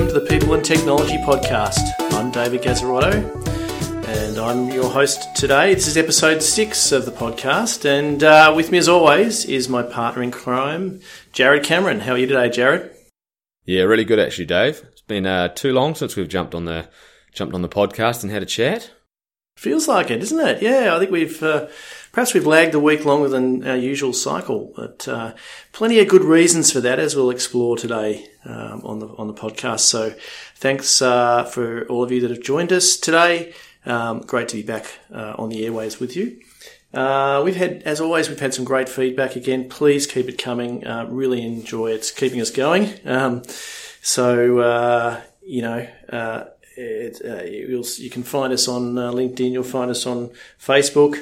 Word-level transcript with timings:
welcome 0.00 0.14
to 0.14 0.20
the 0.20 0.38
People 0.38 0.54
and 0.54 0.64
Technology 0.64 1.18
Podcast. 1.18 1.90
I'm 2.12 2.30
David 2.30 2.62
Gazzarotto, 2.62 4.06
and 4.08 4.38
I'm 4.38 4.70
your 4.70 4.88
host 4.88 5.36
today. 5.36 5.74
This 5.74 5.88
is 5.88 5.98
episode 5.98 6.42
six 6.42 6.90
of 6.90 7.04
the 7.04 7.10
podcast, 7.10 7.84
and 7.84 8.24
uh, 8.24 8.50
with 8.56 8.72
me, 8.72 8.78
as 8.78 8.88
always, 8.88 9.44
is 9.44 9.68
my 9.68 9.82
partner 9.82 10.22
in 10.22 10.30
crime, 10.30 11.00
Jared 11.32 11.64
Cameron. 11.64 12.00
How 12.00 12.12
are 12.12 12.18
you 12.18 12.26
today, 12.26 12.48
Jared? 12.48 12.90
Yeah, 13.66 13.82
really 13.82 14.06
good 14.06 14.18
actually, 14.18 14.46
Dave. 14.46 14.82
It's 14.90 15.02
been 15.02 15.26
uh, 15.26 15.48
too 15.48 15.74
long 15.74 15.94
since 15.94 16.16
we've 16.16 16.28
jumped 16.28 16.54
on 16.54 16.64
the 16.64 16.88
jumped 17.34 17.54
on 17.54 17.60
the 17.60 17.68
podcast 17.68 18.22
and 18.22 18.32
had 18.32 18.42
a 18.42 18.46
chat. 18.46 18.90
Feels 19.58 19.86
like 19.86 20.10
it, 20.10 20.20
doesn't 20.20 20.40
it? 20.40 20.62
Yeah, 20.62 20.96
I 20.96 20.98
think 20.98 21.10
we've 21.10 21.42
uh, 21.42 21.68
perhaps 22.10 22.32
we've 22.32 22.46
lagged 22.46 22.74
a 22.74 22.80
week 22.80 23.04
longer 23.04 23.28
than 23.28 23.68
our 23.68 23.76
usual 23.76 24.14
cycle, 24.14 24.72
but 24.74 25.06
uh, 25.06 25.34
plenty 25.72 26.00
of 26.00 26.08
good 26.08 26.24
reasons 26.24 26.72
for 26.72 26.80
that, 26.80 26.98
as 26.98 27.14
we'll 27.14 27.28
explore 27.28 27.76
today 27.76 28.29
um, 28.44 28.82
on 28.84 28.98
the 28.98 29.08
on 29.16 29.26
the 29.26 29.34
podcast. 29.34 29.80
So, 29.80 30.14
thanks 30.56 31.02
uh, 31.02 31.44
for 31.44 31.86
all 31.86 32.02
of 32.02 32.12
you 32.12 32.20
that 32.22 32.30
have 32.30 32.42
joined 32.42 32.72
us 32.72 32.96
today. 32.96 33.52
Um, 33.86 34.20
great 34.20 34.48
to 34.48 34.56
be 34.56 34.62
back 34.62 34.98
uh, 35.12 35.34
on 35.38 35.48
the 35.48 35.64
airways 35.64 36.00
with 36.00 36.16
you. 36.16 36.40
Uh, 36.92 37.40
we've 37.44 37.56
had, 37.56 37.82
as 37.84 38.00
always, 38.00 38.28
we've 38.28 38.40
had 38.40 38.52
some 38.52 38.64
great 38.64 38.88
feedback. 38.88 39.36
Again, 39.36 39.68
please 39.68 40.06
keep 40.06 40.28
it 40.28 40.38
coming. 40.38 40.86
Uh, 40.86 41.06
really 41.08 41.42
enjoy 41.42 41.92
it. 41.92 41.94
It's 41.94 42.10
keeping 42.10 42.40
us 42.40 42.50
going. 42.50 42.94
Um, 43.04 43.42
so 44.02 45.22
you 45.42 45.62
know 45.62 45.88
it, 46.80 47.20
uh, 47.24 47.44
you 47.44 48.10
can 48.10 48.22
find 48.22 48.52
us 48.52 48.68
on 48.68 48.96
uh, 48.96 49.10
LinkedIn. 49.10 49.52
You'll 49.52 49.62
find 49.64 49.90
us 49.90 50.06
on 50.06 50.30
Facebook 50.60 51.18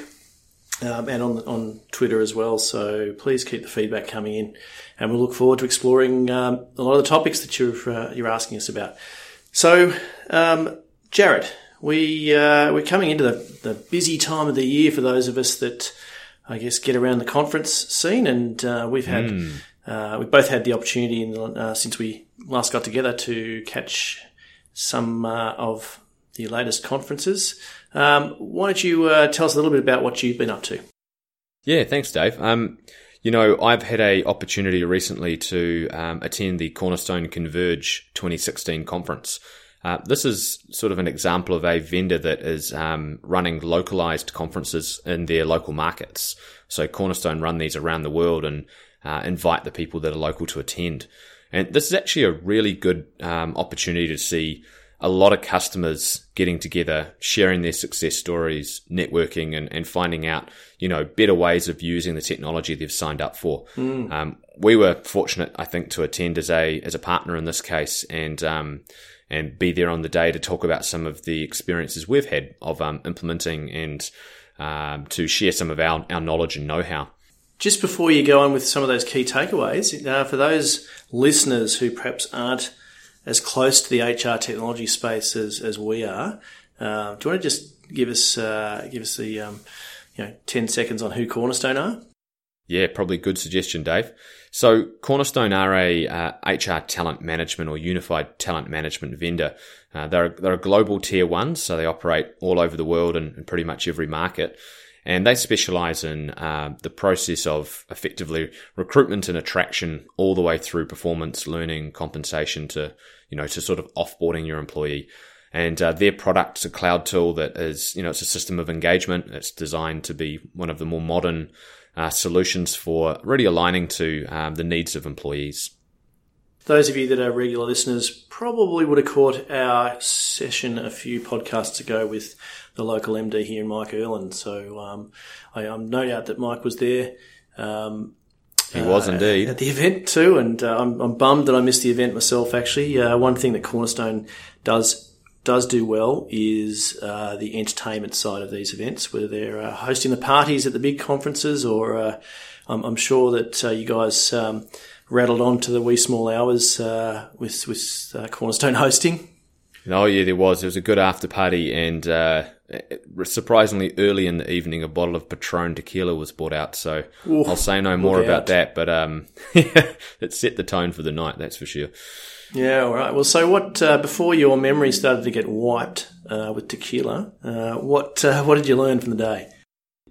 um, 0.81 1.09
and 1.09 1.21
on 1.21 1.39
on 1.39 1.79
Twitter 1.91 2.19
as 2.21 2.33
well. 2.33 2.57
So 2.57 3.13
please 3.13 3.43
keep 3.43 3.63
the 3.63 3.67
feedback 3.67 4.07
coming 4.07 4.33
in, 4.33 4.57
and 4.99 5.11
we'll 5.11 5.21
look 5.21 5.33
forward 5.33 5.59
to 5.59 5.65
exploring 5.65 6.29
um, 6.29 6.65
a 6.77 6.83
lot 6.83 6.93
of 6.93 7.03
the 7.03 7.09
topics 7.09 7.41
that 7.41 7.59
you're 7.59 7.89
uh, 7.89 8.13
you're 8.13 8.27
asking 8.27 8.57
us 8.57 8.69
about. 8.69 8.95
So, 9.51 9.93
um, 10.29 10.77
Jared, 11.11 11.47
we 11.81 12.35
uh, 12.35 12.73
we're 12.73 12.85
coming 12.85 13.09
into 13.09 13.23
the, 13.23 13.59
the 13.63 13.73
busy 13.73 14.17
time 14.17 14.47
of 14.47 14.55
the 14.55 14.65
year 14.65 14.91
for 14.91 15.01
those 15.01 15.27
of 15.27 15.37
us 15.37 15.55
that 15.57 15.93
I 16.47 16.57
guess 16.57 16.79
get 16.79 16.95
around 16.95 17.19
the 17.19 17.25
conference 17.25 17.73
scene, 17.73 18.27
and 18.27 18.63
uh, 18.63 18.87
we've 18.89 19.07
had. 19.07 19.25
Mm. 19.25 20.19
we've 20.19 20.31
both 20.31 20.49
had 20.49 20.63
the 20.65 20.73
opportunity 20.73 21.23
in, 21.23 21.75
since 21.75 21.97
we 21.97 22.27
last 22.45 22.71
got 22.71 22.83
together 22.83 23.11
to 23.11 23.63
catch 23.65 24.21
some 24.73 25.25
uh, 25.25 25.53
of 25.53 25.99
the 26.35 26.47
latest 26.47 26.83
conferences. 26.83 27.59
Um, 27.93 28.35
why 28.37 28.67
don't 28.67 28.83
you 28.83 29.05
uh, 29.05 29.27
tell 29.27 29.45
us 29.45 29.53
a 29.53 29.57
little 29.57 29.71
bit 29.71 29.79
about 29.79 30.03
what 30.03 30.21
you've 30.21 30.37
been 30.37 30.49
up 30.49 30.63
to? 30.63 30.79
Yeah, 31.63 31.83
thanks, 31.83 32.11
Dave. 32.11 32.39
Um, 32.41 32.77
you 33.21 33.31
know, 33.31 33.59
I've 33.61 33.83
had 33.83 33.99
a 33.99 34.23
opportunity 34.23 34.83
recently 34.83 35.37
to 35.37 35.89
um, 35.91 36.19
attend 36.21 36.59
the 36.59 36.69
Cornerstone 36.69 37.27
Converge 37.27 38.09
2016 38.13 38.85
conference. 38.85 39.39
Uh, 39.83 39.97
this 40.05 40.25
is 40.25 40.59
sort 40.71 40.91
of 40.91 40.99
an 40.99 41.07
example 41.07 41.55
of 41.55 41.63
a 41.63 41.79
vendor 41.79 42.17
that 42.17 42.39
is 42.41 42.73
um, 42.73 43.19
running 43.21 43.59
localized 43.59 44.33
conferences 44.33 45.01
in 45.05 45.25
their 45.25 45.45
local 45.45 45.73
markets. 45.73 46.35
So 46.67 46.87
Cornerstone 46.87 47.41
run 47.41 47.57
these 47.57 47.75
around 47.75 48.03
the 48.03 48.09
world 48.09 48.45
and 48.45 48.65
uh, 49.03 49.21
invite 49.23 49.63
the 49.63 49.71
people 49.71 49.99
that 50.01 50.13
are 50.13 50.17
local 50.17 50.45
to 50.47 50.59
attend. 50.59 51.07
And 51.51 51.73
this 51.73 51.87
is 51.87 51.93
actually 51.93 52.25
a 52.25 52.31
really 52.31 52.73
good 52.73 53.07
um, 53.21 53.55
opportunity 53.57 54.07
to 54.07 54.17
see 54.17 54.63
a 55.01 55.09
lot 55.09 55.31
of 55.31 55.41
customers 55.41 56.27
getting 56.35 56.59
together, 56.59 57.13
sharing 57.19 57.61
their 57.61 57.71
success 57.71 58.15
stories, 58.15 58.81
networking, 58.91 59.55
and, 59.57 59.71
and 59.71 59.87
finding 59.87 60.27
out, 60.27 60.49
you 60.77 60.89
know, 60.89 61.05
better 61.05 61.33
ways 61.33 61.69
of 61.69 61.81
using 61.81 62.15
the 62.15 62.21
technology 62.21 62.75
they've 62.75 62.91
signed 62.91 63.21
up 63.21 63.35
for. 63.35 63.65
Mm. 63.75 64.11
Um, 64.11 64.37
we 64.57 64.75
were 64.75 64.95
fortunate, 65.03 65.55
I 65.55 65.65
think, 65.65 65.89
to 65.91 66.03
attend 66.03 66.37
as 66.37 66.49
a 66.49 66.81
as 66.81 66.95
a 66.95 66.99
partner 66.99 67.35
in 67.37 67.45
this 67.45 67.61
case, 67.61 68.03
and 68.05 68.43
um, 68.43 68.81
and 69.29 69.57
be 69.57 69.71
there 69.71 69.89
on 69.89 70.01
the 70.01 70.09
day 70.09 70.31
to 70.31 70.39
talk 70.39 70.63
about 70.63 70.83
some 70.83 71.05
of 71.05 71.23
the 71.23 71.43
experiences 71.43 72.07
we've 72.07 72.29
had 72.29 72.55
of 72.61 72.81
um, 72.81 72.99
implementing 73.05 73.71
and 73.71 74.11
um, 74.57 75.05
to 75.07 75.27
share 75.27 75.53
some 75.53 75.69
of 75.69 75.79
our, 75.79 76.05
our 76.09 76.19
knowledge 76.19 76.57
and 76.57 76.67
know 76.67 76.83
how. 76.83 77.09
Just 77.57 77.81
before 77.81 78.11
you 78.11 78.25
go 78.25 78.41
on 78.41 78.53
with 78.53 78.65
some 78.65 78.83
of 78.83 78.89
those 78.89 79.03
key 79.03 79.23
takeaways, 79.23 80.05
uh, 80.05 80.23
for 80.23 80.37
those 80.37 80.87
listeners 81.11 81.77
who 81.79 81.91
perhaps 81.91 82.27
aren't 82.33 82.73
as 83.29 83.39
close 83.39 83.81
to 83.81 83.89
the 83.89 84.01
HR 84.01 84.37
technology 84.37 84.87
space 84.87 85.35
as, 85.35 85.61
as 85.61 85.77
we 85.77 86.03
are, 86.03 86.39
uh, 86.79 87.15
do 87.15 87.29
you 87.29 87.31
want 87.31 87.41
to 87.41 87.49
just 87.49 87.87
give 87.93 88.09
us 88.09 88.37
uh, 88.37 88.87
give 88.91 89.03
us 89.03 89.17
the 89.17 89.39
um, 89.39 89.59
you 90.15 90.23
know 90.23 90.33
ten 90.47 90.67
seconds 90.67 91.01
on 91.03 91.11
who 91.11 91.27
Cornerstone 91.27 91.77
are? 91.77 92.01
Yeah, 92.67 92.87
probably 92.93 93.17
good 93.17 93.37
suggestion, 93.37 93.83
Dave. 93.83 94.11
So 94.51 94.85
Cornerstone 95.01 95.53
are 95.53 95.75
a 95.75 96.07
uh, 96.07 96.31
HR 96.45 96.79
talent 96.85 97.21
management 97.21 97.69
or 97.69 97.77
unified 97.77 98.39
talent 98.39 98.69
management 98.69 99.17
vendor. 99.17 99.55
Uh, 99.93 100.07
they're, 100.07 100.29
they're 100.29 100.53
a 100.53 100.57
global 100.57 100.99
tier 100.99 101.25
one, 101.25 101.55
so 101.55 101.77
they 101.77 101.85
operate 101.85 102.27
all 102.41 102.59
over 102.59 102.77
the 102.77 102.85
world 102.85 103.15
and, 103.15 103.35
and 103.35 103.47
pretty 103.47 103.63
much 103.63 103.87
every 103.87 104.05
market 104.05 104.57
and 105.05 105.25
they 105.25 105.35
specialize 105.35 106.03
in 106.03 106.29
uh, 106.31 106.75
the 106.83 106.89
process 106.89 107.47
of 107.47 107.85
effectively 107.89 108.51
recruitment 108.75 109.27
and 109.27 109.37
attraction 109.37 110.05
all 110.17 110.35
the 110.35 110.41
way 110.41 110.57
through 110.57 110.85
performance, 110.85 111.47
learning, 111.47 111.91
compensation 111.91 112.67
to, 112.67 112.93
you 113.29 113.37
know, 113.37 113.47
to 113.47 113.61
sort 113.61 113.79
of 113.79 113.93
offboarding 113.95 114.45
your 114.45 114.59
employee. 114.59 115.07
And 115.51 115.81
uh, 115.81 115.93
their 115.93 116.11
product's 116.11 116.65
a 116.65 116.69
cloud 116.69 117.05
tool 117.05 117.33
that 117.33 117.57
is, 117.57 117.95
you 117.95 118.03
know, 118.03 118.11
it's 118.11 118.21
a 118.21 118.25
system 118.25 118.59
of 118.59 118.69
engagement. 118.69 119.33
It's 119.33 119.51
designed 119.51 120.03
to 120.05 120.13
be 120.13 120.39
one 120.53 120.69
of 120.69 120.77
the 120.77 120.85
more 120.85 121.01
modern 121.01 121.51
uh, 121.97 122.09
solutions 122.09 122.75
for 122.75 123.19
really 123.23 123.45
aligning 123.45 123.87
to 123.87 124.25
um, 124.27 124.55
the 124.55 124.63
needs 124.63 124.95
of 124.95 125.05
employees. 125.05 125.71
Those 126.65 126.87
of 126.87 126.95
you 126.95 127.07
that 127.07 127.19
are 127.19 127.31
regular 127.31 127.65
listeners 127.65 128.11
probably 128.11 128.85
would 128.85 128.99
have 128.99 129.07
caught 129.07 129.49
our 129.49 129.99
session 129.99 130.77
a 130.77 130.91
few 130.91 131.19
podcasts 131.19 131.79
ago 131.79 132.05
with 132.05 132.35
the 132.75 132.83
local 132.83 133.15
MD 133.15 133.43
here, 133.43 133.61
in 133.61 133.67
Mike 133.67 133.93
Erland. 133.93 134.35
So 134.35 134.79
um, 134.79 135.11
I, 135.55 135.65
am 135.65 135.89
no 135.89 136.05
doubt 136.05 136.27
that 136.27 136.37
Mike 136.37 136.63
was 136.63 136.75
there. 136.75 137.15
Um, 137.57 138.15
he 138.73 138.81
was 138.81 139.09
uh, 139.09 139.13
indeed 139.13 139.49
at 139.49 139.57
the 139.57 139.69
event 139.69 140.07
too, 140.07 140.37
and 140.37 140.61
uh, 140.63 140.77
I'm, 140.77 140.99
I'm, 141.01 141.17
bummed 141.17 141.47
that 141.47 141.55
I 141.55 141.61
missed 141.61 141.83
the 141.83 141.91
event 141.91 142.13
myself. 142.13 142.53
Actually, 142.53 142.99
uh, 142.99 143.17
one 143.17 143.35
thing 143.35 143.53
that 143.53 143.63
Cornerstone 143.63 144.27
does 144.63 145.11
does 145.43 145.65
do 145.65 145.85
well 145.85 146.27
is 146.29 146.99
uh, 147.01 147.35
the 147.37 147.59
entertainment 147.59 148.13
side 148.13 148.41
of 148.41 148.51
these 148.51 148.73
events, 148.73 149.11
whether 149.11 149.27
they're 149.27 149.61
uh, 149.61 149.71
hosting 149.71 150.11
the 150.11 150.17
parties 150.17 150.67
at 150.67 150.73
the 150.73 150.79
big 150.79 150.99
conferences, 150.99 151.65
or 151.65 151.97
uh, 151.97 152.21
I'm, 152.67 152.83
I'm, 152.83 152.95
sure 152.95 153.31
that 153.31 153.63
you 153.63 153.85
guys 153.85 154.31
um, 154.33 154.67
rattled 155.09 155.41
on 155.41 155.59
to 155.61 155.71
the 155.71 155.81
wee 155.81 155.97
small 155.97 156.29
hours 156.29 156.79
with 157.37 157.67
with 157.67 158.15
Cornerstone 158.31 158.73
hosting. 158.75 159.29
Oh 159.87 160.05
yeah, 160.05 160.23
there 160.23 160.35
was. 160.35 160.61
There 160.61 160.67
was 160.67 160.75
a 160.75 160.81
good 160.81 160.99
after 160.99 161.27
party, 161.27 161.73
and 161.73 162.07
uh, 162.07 162.45
surprisingly 163.23 163.93
early 163.97 164.27
in 164.27 164.37
the 164.37 164.51
evening, 164.51 164.83
a 164.83 164.87
bottle 164.87 165.15
of 165.15 165.29
Patron 165.29 165.75
tequila 165.75 166.15
was 166.15 166.31
brought 166.31 166.53
out. 166.53 166.75
So 166.75 167.03
Ooh, 167.27 167.43
I'll 167.45 167.55
say 167.55 167.81
no 167.81 167.97
more 167.97 168.21
about 168.21 168.41
out. 168.41 168.47
that, 168.47 168.75
but 168.75 168.89
um, 168.89 169.27
it 169.53 170.33
set 170.33 170.57
the 170.57 170.63
tone 170.63 170.91
for 170.91 171.01
the 171.01 171.11
night. 171.11 171.37
That's 171.37 171.57
for 171.57 171.65
sure. 171.65 171.89
Yeah, 172.53 172.81
all 172.81 172.93
right. 172.93 173.13
Well, 173.13 173.23
so 173.23 173.49
what? 173.49 173.81
Uh, 173.81 173.97
before 173.97 174.33
your 174.33 174.57
memory 174.57 174.91
started 174.91 175.23
to 175.23 175.31
get 175.31 175.47
wiped 175.47 176.11
uh, 176.29 176.51
with 176.53 176.67
tequila, 176.67 177.31
uh, 177.43 177.75
what 177.75 178.23
uh, 178.25 178.43
what 178.43 178.55
did 178.55 178.67
you 178.67 178.75
learn 178.75 178.99
from 178.99 179.11
the 179.11 179.17
day? 179.17 179.49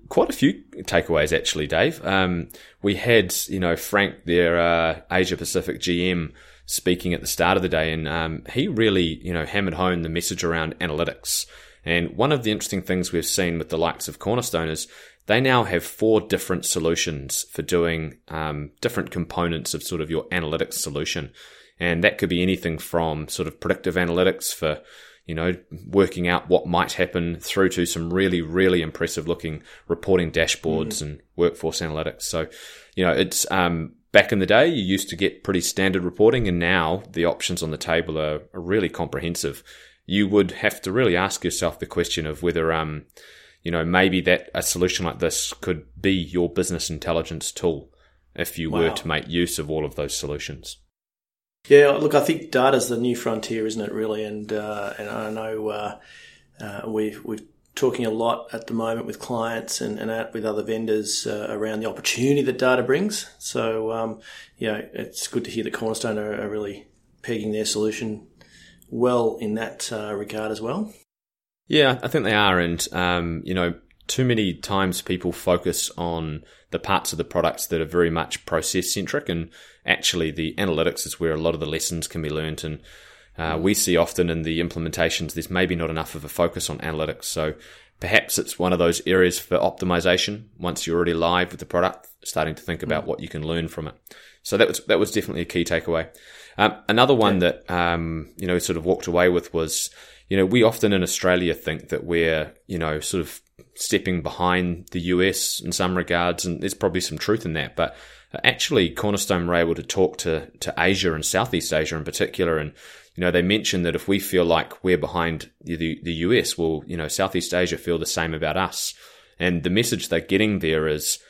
Quite 0.09 0.31
a 0.31 0.35
few 0.35 0.63
takeaways, 0.85 1.37
actually, 1.37 1.67
Dave. 1.67 2.05
Um, 2.05 2.49
we 2.81 2.95
had, 2.95 3.35
you 3.47 3.61
know, 3.61 3.77
Frank, 3.77 4.25
their 4.25 4.59
uh, 4.59 5.01
Asia 5.11 5.37
Pacific 5.37 5.81
GM 5.81 6.33
speaking 6.65 7.13
at 7.13 7.21
the 7.21 7.27
start 7.27 7.57
of 7.57 7.63
the 7.63 7.69
day, 7.69 7.93
and 7.93 8.09
um, 8.09 8.43
he 8.53 8.69
really, 8.69 9.21
you 9.23 9.35
know, 9.35 9.45
hammered 9.45 9.75
home 9.75 10.03
the 10.03 10.09
message 10.09 10.45
around 10.45 10.79
analytics. 10.79 11.45
And 11.89 12.19
one 12.19 12.33
of 12.33 12.43
the 12.43 12.51
interesting 12.51 12.83
things 12.83 13.13
we've 13.13 13.25
seen 13.25 13.57
with 13.57 13.71
the 13.71 13.79
likes 13.79 14.09
of 14.09 14.19
Cornerstone 14.19 14.69
is 14.69 14.89
they 15.25 15.41
now 15.41 15.65
have 15.65 15.83
four 15.83 16.21
different 16.21 16.67
solutions 16.67 17.47
for 17.51 17.63
doing 17.63 18.19
um, 18.29 18.73
different 18.83 19.11
components 19.11 19.73
of 19.73 19.83
sort 19.83 20.03
of 20.03 20.11
your 20.11 20.29
analytics 20.29 20.75
solution. 20.75 21.33
And 21.81 22.05
that 22.05 22.19
could 22.19 22.29
be 22.29 22.43
anything 22.43 22.77
from 22.77 23.27
sort 23.29 23.49
of 23.49 23.59
predictive 23.59 23.95
analytics 23.95 24.53
for, 24.53 24.83
you 25.25 25.35
know, 25.35 25.55
working 25.87 26.29
out 26.29 26.51
what 26.51 26.67
might 26.67 26.93
happen 26.93 27.41
through 27.41 27.71
to 27.71 27.87
some 27.87 28.13
really, 28.13 28.43
really 28.43 28.83
impressive 28.83 29.27
looking 29.27 29.63
reporting 29.87 30.31
dashboards 30.31 30.99
mm. 30.99 31.03
and 31.03 31.23
workforce 31.37 31.81
analytics. 31.81 32.25
So, 32.25 32.49
you 32.97 33.07
know, 33.07 33.13
it's 33.13 33.51
um, 33.51 33.95
back 34.13 34.31
in 34.31 34.41
the 34.41 34.47
day, 34.47 34.67
you 34.67 34.83
used 34.83 35.09
to 35.09 35.17
get 35.17 35.43
pretty 35.43 35.63
standard 35.63 36.05
reporting, 36.05 36.49
and 36.49 36.59
now 36.59 37.03
the 37.13 37.25
options 37.25 37.63
on 37.63 37.71
the 37.71 37.79
table 37.79 38.19
are, 38.19 38.43
are 38.53 38.61
really 38.61 38.91
comprehensive. 38.91 39.65
You 40.11 40.27
would 40.29 40.53
have 40.53 40.81
to 40.83 40.93
really 40.93 41.17
ask 41.17 41.45
yourself 41.45 41.79
the 41.79 41.87
question 41.87 42.27
of 42.27 42.43
whether, 42.43 42.73
um, 42.73 43.05
you 43.63 43.71
know, 43.71 43.85
maybe 43.85 44.23
that 44.23 44.49
a 44.55 44.63
solution 44.63 45.05
like 45.05 45.19
this 45.19 45.53
could 45.61 45.85
be 46.01 46.13
your 46.13 46.51
business 46.51 46.89
intelligence 46.89 47.53
tool 47.53 47.93
if 48.35 48.59
you 48.59 48.71
wow. 48.71 48.81
were 48.81 48.91
to 48.91 49.07
make 49.07 49.29
use 49.29 49.59
of 49.59 49.71
all 49.71 49.85
of 49.85 49.97
those 49.97 50.17
solutions. 50.17 50.79
Yeah, 51.69 51.91
look, 51.91 52.15
I 52.15 52.21
think 52.21 52.51
data 52.51 52.79
is 52.79 52.89
the 52.89 52.97
new 52.97 53.15
frontier, 53.15 53.67
isn't 53.67 53.83
it? 53.83 53.93
Really, 53.93 54.25
and 54.25 54.51
uh, 54.51 54.95
and 54.99 55.11
I 55.11 55.31
know 55.31 55.69
uh, 55.69 55.99
uh, 56.59 56.81
we've 56.87 57.23
we've 57.23 57.47
talking 57.75 58.07
a 58.07 58.11
lot 58.11 58.49
at 58.53 58.67
the 58.67 58.75
moment 58.75 59.07
with 59.07 59.21
clients 59.21 59.81
and, 59.81 60.01
and 60.01 60.35
with 60.35 60.45
other 60.45 60.65
vendors 60.65 61.29
uh, 61.29 61.47
around 61.51 61.79
the 61.79 61.89
opportunity 61.89 62.43
that 62.43 62.59
data 62.59 62.83
brings. 62.83 63.31
So, 63.39 63.93
um, 63.93 64.21
you 64.57 64.67
know, 64.67 64.85
it's 64.93 65.29
good 65.29 65.45
to 65.45 65.51
hear 65.51 65.63
that 65.63 65.75
Cornerstone 65.75 66.19
are, 66.19 66.43
are, 66.43 66.49
really 66.49 66.89
pegging 67.23 67.53
their 67.53 67.65
solution 67.65 68.27
well 68.89 69.39
in 69.41 69.55
that 69.55 69.93
uh, 69.93 70.15
regard 70.15 70.51
as 70.51 70.61
well. 70.61 70.93
Yeah, 71.67 71.99
I 72.03 72.09
think 72.09 72.25
they 72.25 72.35
are, 72.35 72.59
and 72.59 72.87
um, 72.93 73.43
you 73.45 73.55
know, 73.55 73.75
too 74.07 74.25
many 74.25 74.55
times 74.55 75.03
people 75.03 75.33
focus 75.33 75.91
on 75.99 76.43
the 76.71 76.79
parts 76.79 77.13
of 77.13 77.19
the 77.19 77.25
products 77.25 77.67
that 77.67 77.81
are 77.81 77.87
very 77.87 78.11
much 78.11 78.47
process 78.47 78.91
centric, 78.91 79.29
and 79.29 79.51
actually 79.85 80.31
the 80.31 80.55
analytics 80.57 81.07
is 81.07 81.21
where 81.21 81.33
a 81.33 81.41
lot 81.41 81.55
of 81.55 81.61
the 81.61 81.67
lessons 81.67 82.09
can 82.09 82.23
be 82.23 82.31
learned. 82.31 82.65
And 82.65 82.81
uh, 83.37 83.59
we 83.61 83.75
see 83.75 83.97
often 83.97 84.31
in 84.31 84.43
the 84.43 84.61
implementations 84.61 85.35
there's 85.35 85.51
maybe 85.51 85.77
not 85.77 85.91
enough 85.91 86.15
of 86.15 86.25
a 86.25 86.29
focus 86.29 86.71
on 86.71 86.79
analytics, 86.79 87.25
so 87.25 87.55
perhaps 88.01 88.39
it's 88.39 88.59
one 88.59 88.73
of 88.73 88.79
those 88.79 89.03
areas 89.07 89.39
for 89.39 89.59
optimization 89.59 90.45
once 90.59 90.87
you're 90.87 90.97
already 90.97 91.15
live 91.15 91.51
with 91.51 91.61
the 91.61 91.67
product, 91.67 92.09
starting 92.25 92.55
to 92.55 92.63
think 92.63 92.83
about 92.83 93.07
what 93.07 93.21
you 93.21 93.29
can 93.29 93.47
learn 93.47 93.69
from 93.69 93.89
it. 93.89 93.95
So 94.43 94.57
that 94.57 94.69
was 94.69 94.85
that 94.87 94.99
was 94.99 95.13
definitely 95.13 95.43
a 95.43 95.47
key 95.47 95.65
takeaway. 95.65 96.09
Um, 96.59 96.75
another 96.89 97.15
one 97.15 97.35
yeah. 97.35 97.53
that 97.53 97.71
um, 97.71 98.29
you 98.37 98.47
know 98.47 98.59
sort 98.59 98.77
of 98.77 98.85
walked 98.85 99.07
away 99.07 99.29
with 99.29 99.55
was 99.55 99.91
you 100.29 100.37
know 100.37 100.45
we 100.45 100.63
often 100.63 100.93
in 100.93 101.03
Australia 101.03 101.55
think 101.55 101.89
that 101.89 102.05
we're 102.05 102.53
you 102.67 102.79
know 102.79 103.01
sort 103.01 103.21
of 103.23 103.41
stepping 103.75 104.23
behind 104.23 104.89
the 104.91 105.01
US 105.01 105.61
in 105.61 105.73
some 105.73 105.97
regards, 105.97 106.45
and 106.45 106.61
there's 106.61 106.75
probably 106.75 107.01
some 107.01 107.17
truth 107.17 107.47
in 107.47 107.53
that. 107.55 107.77
But 107.77 107.97
actually, 108.45 108.91
Cornerstone 108.91 109.47
were 109.47 109.55
able 109.55 109.77
to 109.77 109.83
talk 109.83 110.19
to 110.19 110.51
to 110.61 110.75
Asia 110.77 111.15
and 111.15 111.25
Southeast 111.25 111.73
Asia 111.73 111.97
in 111.97 112.05
particular, 112.05 112.59
and 112.59 112.73
you 113.15 113.21
know 113.21 113.31
they 113.31 113.43
mentioned 113.43 113.87
that 113.87 113.95
if 113.95 114.09
we 114.09 114.19
feel 114.19 114.45
like 114.45 114.83
we're 114.83 114.99
behind 114.99 115.51
the 115.63 116.01
the 116.03 116.15
US, 116.15 116.59
well, 116.59 116.83
you 116.87 116.97
know 116.97 117.09
Southeast 117.09 117.55
Asia 117.55 117.79
feel 117.79 117.99
the 117.99 118.07
same 118.07 118.35
about 118.35 118.57
us, 118.57 118.95
and 119.39 119.63
the 119.63 119.71
message 119.71 120.09
they're 120.09 120.21
getting 120.21 120.59
there 120.59 120.89
is 120.89 121.21